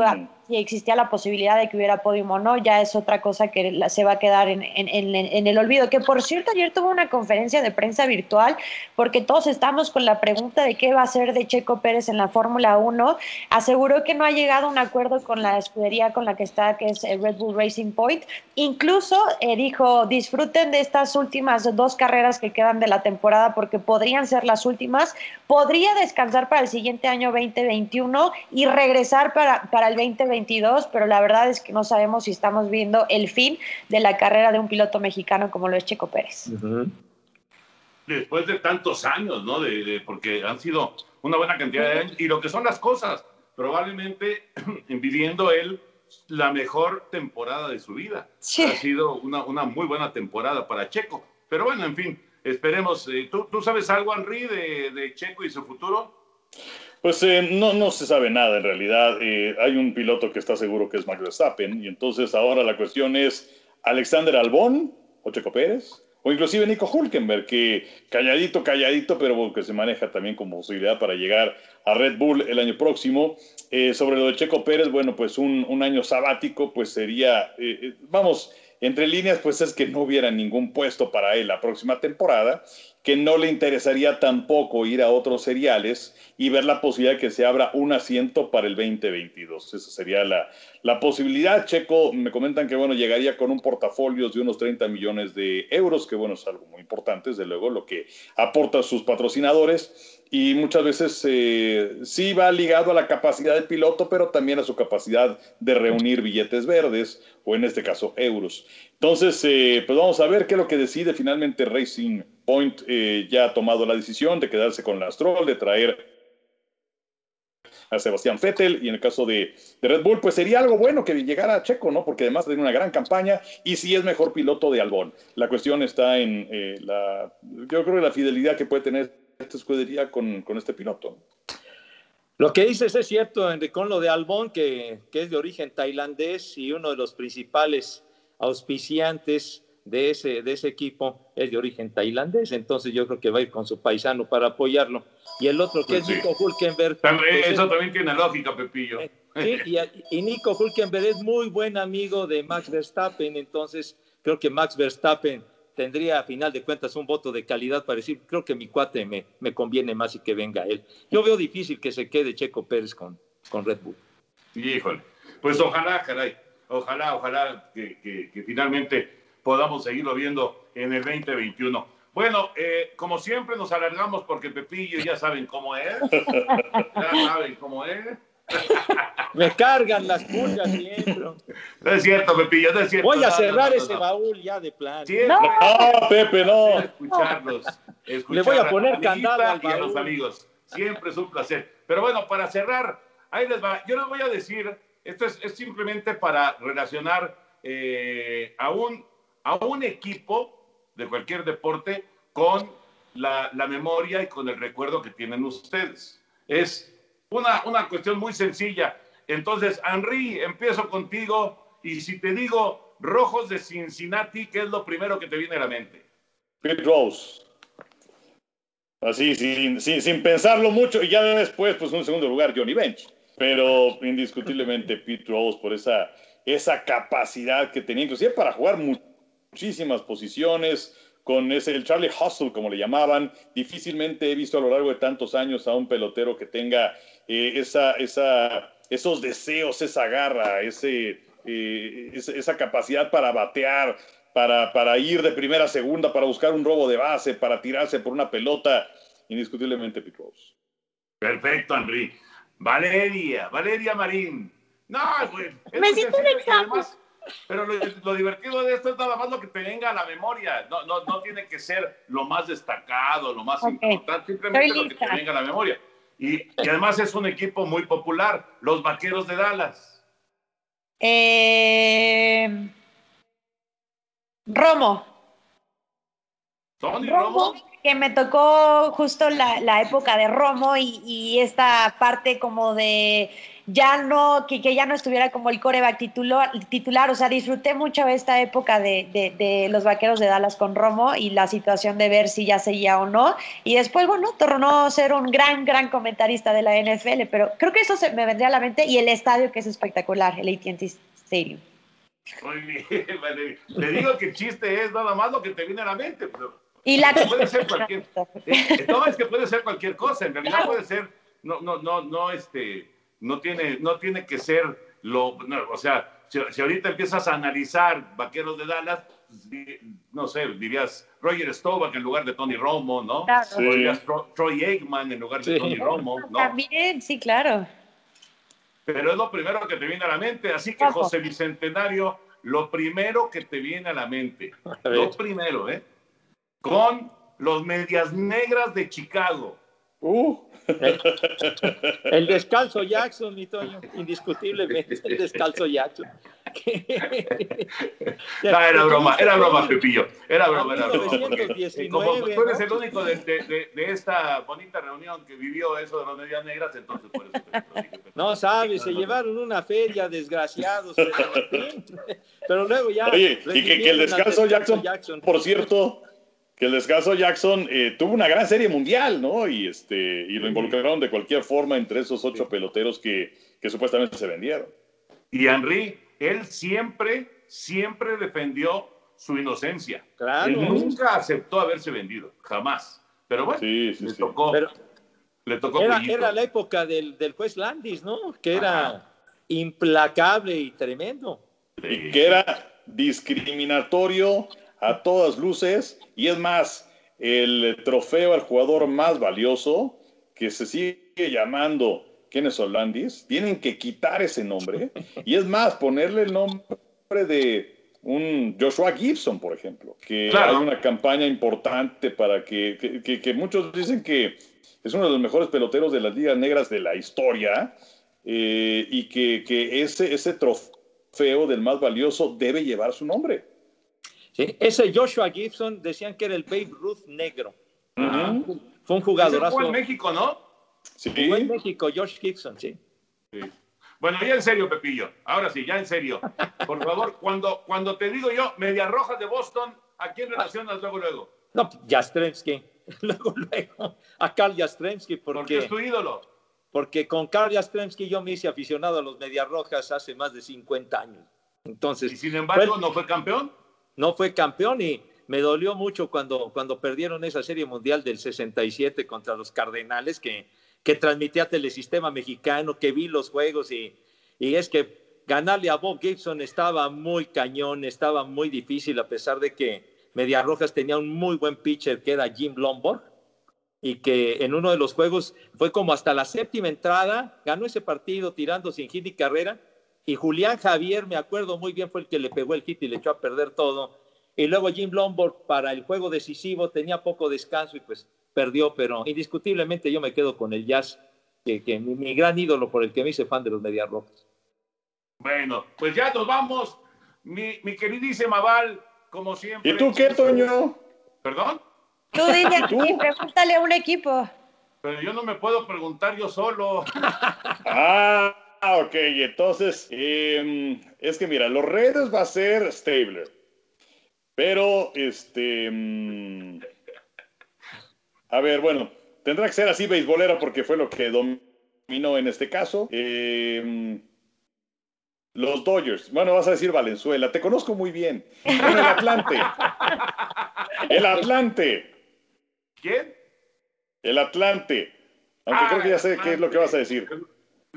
[0.47, 3.77] si existía la posibilidad de que hubiera podium o no, ya es otra cosa que
[3.89, 5.89] se va a quedar en, el olvido.
[5.89, 8.55] Que por cierto, ayer tuvo una conferencia de prensa virtual
[8.95, 12.17] porque todos estamos con la pregunta de qué va a ser de Checo Pérez en
[12.17, 13.17] la Fórmula 1.
[13.49, 16.77] Aseguró que no ha llegado a un acuerdo con la escudería con la que está,
[16.77, 18.23] que es eh, Red Bull Racing Point.
[18.55, 23.79] Incluso eh, dijo, disfruten de estas últimas dos carreras que quedan de la temporada porque
[23.79, 25.13] podrían ser las últimas.
[25.47, 29.95] Podría descansar para el siguiente año 2021 y regresar para, para el
[30.41, 33.57] 2022, pero la verdad es que no sabemos si estamos viendo el fin
[33.89, 36.49] de la carrera de un piloto mexicano como lo es Checo Pérez.
[38.05, 39.59] después de tantos años, ¿no?
[39.59, 42.13] De, de- porque han sido una buena cantidad de años.
[42.19, 43.25] Y lo que son las cosas,
[43.55, 44.49] probablemente
[44.87, 45.81] viviendo él
[46.29, 48.29] la mejor temporada de su vida.
[48.39, 48.63] Sí.
[48.63, 51.23] Ha sido una, una muy buena temporada para Checo.
[51.49, 53.07] Pero bueno, en fin, esperemos.
[53.09, 56.13] eh, ¿tú, tú sabes algo, Henry, de, de Checo y su futuro?
[57.01, 59.17] Pues eh, no, no se sabe nada en realidad.
[59.21, 62.75] Eh, hay un piloto que está seguro que es Max Verstappen y entonces ahora la
[62.75, 64.93] cuestión es Alexander Albón
[65.23, 70.35] o Checo Pérez o inclusive Nico Hulkenberg que calladito, calladito, pero que se maneja también
[70.35, 73.37] como posibilidad para llegar a Red Bull el año próximo.
[73.71, 77.93] Eh, sobre lo de Checo Pérez, bueno, pues un, un año sabático pues sería, eh,
[78.01, 82.63] vamos, entre líneas pues es que no hubiera ningún puesto para él la próxima temporada
[83.07, 87.31] que no le interesaría tampoco ir a otros seriales y ver la posibilidad de que
[87.31, 89.75] se abra un asiento para el 2022.
[89.75, 90.49] Esa sería la,
[90.87, 91.65] la posibilidad.
[91.65, 96.07] Checo, me comentan que bueno, llegaría con un portafolio de unos 30 millones de euros,
[96.07, 98.07] que bueno, es algo muy importante, desde luego, lo que
[98.37, 100.23] aporta sus patrocinadores.
[100.31, 104.63] Y muchas veces eh, sí va ligado a la capacidad del piloto, pero también a
[104.63, 108.65] su capacidad de reunir billetes verdes, o en este caso euros.
[108.93, 112.83] Entonces, eh, pues vamos a ver qué es lo que decide finalmente Racing Point.
[112.87, 116.16] eh, ya ha tomado la decisión de quedarse con la Stroll, de traer
[117.89, 121.03] a Sebastián Vettel y en el caso de, de, Red Bull, pues sería algo bueno
[121.03, 122.03] que llegara a Checo, ¿no?
[122.03, 125.13] Porque además tiene una gran campaña y sí es mejor piloto de Albón.
[125.35, 129.57] La cuestión está en eh, la, yo creo que la fidelidad que puede tener esta
[129.57, 131.17] escudería con, con este piloto.
[132.37, 136.57] Lo que dices es cierto, con lo de Albón, que, que es de origen tailandés
[136.57, 138.03] y uno de los principales
[138.37, 143.39] auspiciantes de ese, de ese equipo es de origen tailandés, entonces yo creo que va
[143.39, 145.03] a ir con su paisano para apoyarlo.
[145.39, 146.97] Y el otro que Pues es Nico Hulkenberg.
[146.97, 148.99] También, pues, eso es- también tiene lógica, Pepillo.
[149.35, 149.77] Sí, y,
[150.17, 155.43] y Nico Hulkenberg es muy buen amigo de Max Verstappen, entonces creo que Max Verstappen
[155.75, 159.05] tendría a final de cuentas un voto de calidad para decir, creo que mi cuate
[159.05, 160.81] me, me conviene más y que venga él.
[161.11, 163.19] Yo veo difícil que se quede Checo Pérez con,
[163.49, 163.95] con Red Bull.
[164.55, 165.01] Híjole.
[165.39, 166.35] Pues ojalá, caray.
[166.69, 169.16] Ojalá, ojalá que, que- que finalmente
[169.47, 171.87] podamos seguirlo viendo en el 2021.
[172.11, 175.95] Bueno, eh, como siempre nos alargamos porque Pepillo ya saben cómo es.
[176.11, 178.07] Ya saben cómo es.
[179.33, 181.13] Me cargan las pulgas siempre.
[181.79, 183.07] No es cierto, Pepillo, no es cierto.
[183.07, 185.05] Voy a No, cerrar no, no, ese baúl ya de plan.
[185.29, 185.39] No,
[186.09, 186.79] Pepe, no.
[186.79, 187.65] Escucharlos.
[188.05, 190.45] escuchar Le voy a poner amiguita candado al y a los amigos.
[190.65, 191.73] Siempre es un placer.
[191.87, 192.99] Pero bueno, para cerrar,
[193.31, 193.81] ahí les va.
[193.87, 199.05] Yo les voy a decir, esto es, es simplemente para relacionar eh, a, un,
[199.47, 200.51] a un equipo
[200.95, 202.69] de cualquier deporte con
[203.13, 206.21] la, la memoria y con el recuerdo que tienen ustedes.
[206.49, 206.93] Es
[207.29, 208.97] una, una cuestión muy sencilla.
[209.25, 215.17] Entonces, Henry, empiezo contigo y si te digo rojos de Cincinnati, ¿qué es lo primero
[215.17, 216.05] que te viene a la mente?
[216.61, 217.41] Pete Rose.
[218.99, 223.07] Así, sin, sin, sin pensarlo mucho, y ya después, pues un segundo lugar, Johnny Bench.
[223.37, 226.11] Pero indiscutiblemente Pete Rose por esa,
[226.45, 229.06] esa capacidad que tenía, inclusive para jugar mu-
[229.57, 233.31] muchísimas posiciones, con ese, el Charlie Hustle, como le llamaban.
[233.53, 236.93] Difícilmente he visto a lo largo de tantos años a un pelotero que tenga
[237.27, 243.97] eh, esa, esa, esos deseos, esa garra, ese, eh, esa, capacidad para batear,
[244.33, 247.99] para, para ir de primera a segunda, para buscar un robo de base, para tirarse
[247.99, 248.87] por una pelota.
[249.29, 250.53] Indiscutiblemente Pete Rose.
[251.19, 252.13] Perfecto, Henry.
[252.59, 254.49] Valeria, Valeria Marín.
[254.87, 254.99] No,
[255.33, 255.47] güey.
[255.73, 256.59] es Me muy siento vexada.
[256.59, 256.97] además-
[257.47, 257.73] Pero lo,
[258.03, 260.67] lo divertido de esto es nada más lo que te venga a la memoria.
[260.69, 264.95] No, no, no tiene que ser lo más destacado, lo más importante, simplemente lo que
[264.95, 265.79] te venga a la memoria.
[266.19, 270.03] Y, y además es un equipo muy popular, los Vaqueros de Dallas.
[270.99, 272.69] Eh,
[274.47, 275.16] Romo.
[276.79, 277.53] Tony Romo, Romo.
[277.83, 283.31] que me tocó justo la, la época de Romo y, y esta parte como de
[283.65, 287.73] ya no, que, que ya no estuviera como el coreback titular, titular, o sea, disfruté
[287.73, 291.97] mucho esta época de, de, de los vaqueros de Dallas con Romo y la situación
[291.97, 295.65] de ver si ya seguía o no, y después, bueno, tornó a ser un gran,
[295.65, 298.85] gran comentarista de la NFL, pero creo que eso se me vendría a la mente
[298.85, 300.85] y el estadio que es espectacular, el AT&T
[301.25, 301.59] Stadium.
[302.43, 302.85] Muy bien,
[303.21, 303.59] vale.
[303.73, 306.27] Te digo que el chiste es nada más lo que te viene a la mente.
[306.27, 308.05] Pero Y la puede ser cualquier.
[308.45, 310.25] eh, No, es que puede ser cualquier cosa.
[310.25, 310.71] En realidad Claro.
[310.71, 311.09] puede ser.
[311.43, 312.89] No, no, no, no, este.
[313.19, 315.37] No tiene, no tiene que ser lo.
[315.47, 319.01] no, o sea, si, si ahorita empiezas a analizar vaqueros de Dallas,
[319.49, 319.79] pues,
[320.13, 323.25] no sé, dirías Roger Staubach en lugar de Tony Romo, ¿no?
[323.25, 323.47] Claro.
[323.57, 325.59] O dirías Tro- Troy Aikman en lugar de Sí.
[325.59, 326.37] Tony Romo, ¿no?
[326.37, 327.67] También, sí, claro.
[328.85, 330.53] Pero es lo primero que te viene a la mente.
[330.53, 331.03] Así que, Ojo.
[331.03, 334.53] José Bicentenario, lo primero que te viene a la mente,
[334.85, 335.83] lo primero, ¿eh?
[336.61, 339.57] Con los medias negras de Chicago.
[339.99, 340.37] Uh,
[342.03, 346.05] El descalzo Jackson, mi Toño, indiscutiblemente, el descalzo Jackson.
[348.43, 350.07] No, era broma, era broma, Pepillo.
[350.29, 351.07] Era broma, era broma.
[351.19, 352.65] porque, eh, 1919, como tú eres ¿no?
[352.65, 356.45] el único de, de- de- de esta bonita reunión que vivió eso de las medias
[356.45, 357.99] negras, entonces por eso te lo dije.
[358.15, 360.95] No sabes, se llevaron una feria, desgraciados.
[362.47, 363.07] Pero, luego ya.
[363.09, 366.01] Oye, y que, que el descanso Jackson, por cierto,
[366.57, 369.47] que el descanso Jackson eh, tuvo una gran serie mundial, ¿no?
[369.47, 374.17] Y este y lo involucraron de cualquier forma entre esos ocho peloteros que, que supuestamente
[374.17, 374.67] se vendieron.
[375.29, 380.03] Y Henry, él siempre, siempre defendió su inocencia.
[380.17, 380.51] Claro.
[380.51, 383.03] Él nunca aceptó haberse vendido, jamás.
[383.27, 384.51] Pero bueno, le tocó.
[384.51, 384.71] Pero
[385.45, 388.33] le tocó Era, era la época del, del juez Landis, ¿no?
[388.41, 389.11] Que era
[389.47, 391.39] implacable y tremendo.
[391.83, 394.47] Y que era discriminatorio
[394.79, 395.99] a todas luces.
[396.15, 399.97] Y es más, el trofeo al jugador más valioso,
[400.35, 400.99] que se sigue
[401.31, 404.91] llamando Kenneth Landis, tienen que quitar ese nombre.
[405.25, 406.61] Y es más, ponerle el nombre
[407.25, 410.57] de un Joshua Gibson, por ejemplo, que Claro.
[410.57, 414.37] hay una campaña importante para que, que- que- que muchos dicen que
[414.83, 417.75] es uno de los mejores peloteros de las ligas negras de la historia
[418.23, 423.43] eh, y que, que ese, ese trofeo del más valioso debe llevar su nombre.
[424.37, 427.55] Sí, Ese Joshua Gibson decían que era el Babe Ruth negro.
[428.83, 429.55] Fue un jugadorazo.
[429.55, 430.39] fue en México, ¿no?
[430.95, 431.09] Sí.
[431.09, 432.77] Jugó en México, Josh Gibson, sí.
[433.31, 433.39] Sí.
[433.99, 435.09] Bueno, ya en serio, Pepillo.
[435.25, 436.21] Ahora sí, ya en serio.
[436.67, 440.99] Por favor, cuando, cuando te digo yo, Medias Rojas de Boston, ¿a quién relacionas luego,
[440.99, 441.29] luego?
[441.55, 442.63] No, Jastremski.
[443.01, 446.21] Luego, luego, a Carl Jastremski, Porque porque, es tu ídolo.
[446.71, 450.41] porque con Carl Jastremski yo me hice aficionado a los Medias Rojas hace más de
[450.41, 451.25] 50 años.
[451.65, 453.51] Entonces, Y sin embargo, no fue campeón.
[453.97, 459.05] No fue campeón y me dolió mucho cuando, cuando perdieron esa serie mundial del 67
[459.05, 460.47] contra los Cardenales que,
[460.83, 463.95] que transmitía Telesistema Mexicano, que vi los juegos y,
[464.39, 469.39] y es que ganarle a Bob Gibson estaba muy cañón, estaba muy difícil a pesar
[469.39, 473.01] de que Medias Rojas tenía un muy buen pitcher que era Jim Lombard
[473.81, 477.81] y que en uno de los juegos fue como hasta la séptima entrada, ganó ese
[477.81, 479.59] partido tirando sin hit ni carrera
[480.07, 482.87] y Julián Javier, me acuerdo muy bien, fue el que le pegó el hit y
[482.87, 483.91] le echó a perder todo.
[484.37, 489.03] Y luego Jim Lombard para el juego decisivo tenía poco descanso y pues perdió, pero
[489.05, 490.97] indiscutiblemente yo me quedo con el Jazz,
[491.43, 493.89] que, que mi, mi gran ídolo por el que me hice fan de los Medias
[493.89, 494.25] Rojas.
[495.19, 496.77] Bueno, pues ya nos vamos.
[497.23, 499.71] Mi, mi queridísima Val, como siempre.
[499.71, 500.77] ¿Y tú qué, Toño?
[501.21, 501.59] ¿Perdón?
[502.11, 504.29] Tú dile aquí, pregúntale a un equipo.
[504.79, 506.85] Pero yo no me puedo preguntar yo solo.
[507.65, 508.93] Ah, ok.
[508.93, 513.29] Entonces, eh, es que mira, los Raiders va a ser Stabler.
[514.35, 515.69] Pero, este.
[515.71, 516.59] mm,
[518.29, 518.91] a ver, bueno,
[519.23, 522.87] tendrá que ser así beisbolera porque fue lo que dominó en este caso.
[522.91, 523.99] Eh,
[525.33, 526.11] los Dodgers.
[526.11, 527.31] Bueno, vas a decir Valenzuela.
[527.31, 528.25] Te conozco muy bien.
[528.43, 529.35] Bueno, el Atlante.
[530.89, 531.91] El Atlante.
[532.81, 533.13] ¿Quién?
[534.03, 534.91] El Atlante.
[535.45, 537.07] Aunque Ah, creo que ya sé qué es lo que vas a decir.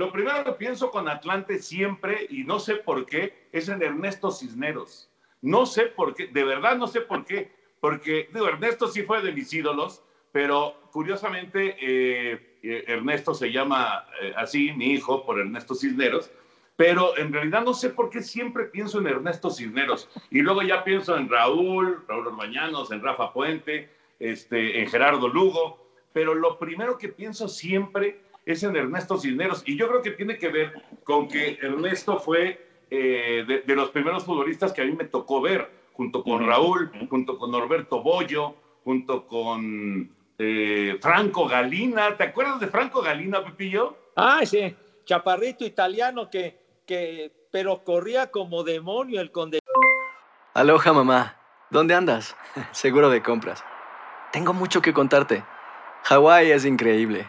[0.00, 4.30] Lo primero que pienso con Atlante siempre, y no sé por qué, es en Ernesto
[4.30, 5.10] Cisneros.
[5.42, 9.20] No sé por qué, de verdad no sé por qué, porque digo, Ernesto sí fue
[9.20, 15.38] de mis ídolos, pero curiosamente eh, eh, Ernesto se llama eh, así, mi hijo, por
[15.38, 16.30] Ernesto Cisneros,
[16.76, 20.08] pero en realidad no sé por qué siempre pienso en Ernesto Cisneros.
[20.30, 25.90] Y luego ya pienso en Raúl, Raúl Orbañanos, en Rafa Puente, este, en Gerardo Lugo,
[26.14, 29.62] pero lo primero que pienso siempre es en Ernesto Cisneros.
[29.66, 30.72] Y yo creo que tiene que ver
[31.04, 35.40] con que Ernesto fue eh, de, de los primeros futbolistas que a mí me tocó
[35.40, 42.16] ver, junto con Raúl, junto con Norberto Bollo, junto con eh, Franco Galina.
[42.16, 43.96] ¿Te acuerdas de Franco Galina, Pepillo?
[44.16, 44.74] Ah, sí,
[45.04, 49.58] chaparrito italiano que, que pero corría como demonio el conde.
[50.54, 51.36] Aloha, mamá.
[51.68, 52.36] ¿Dónde andas?
[52.72, 53.62] Seguro de compras.
[54.32, 55.44] Tengo mucho que contarte.
[56.04, 57.28] Hawái es increíble.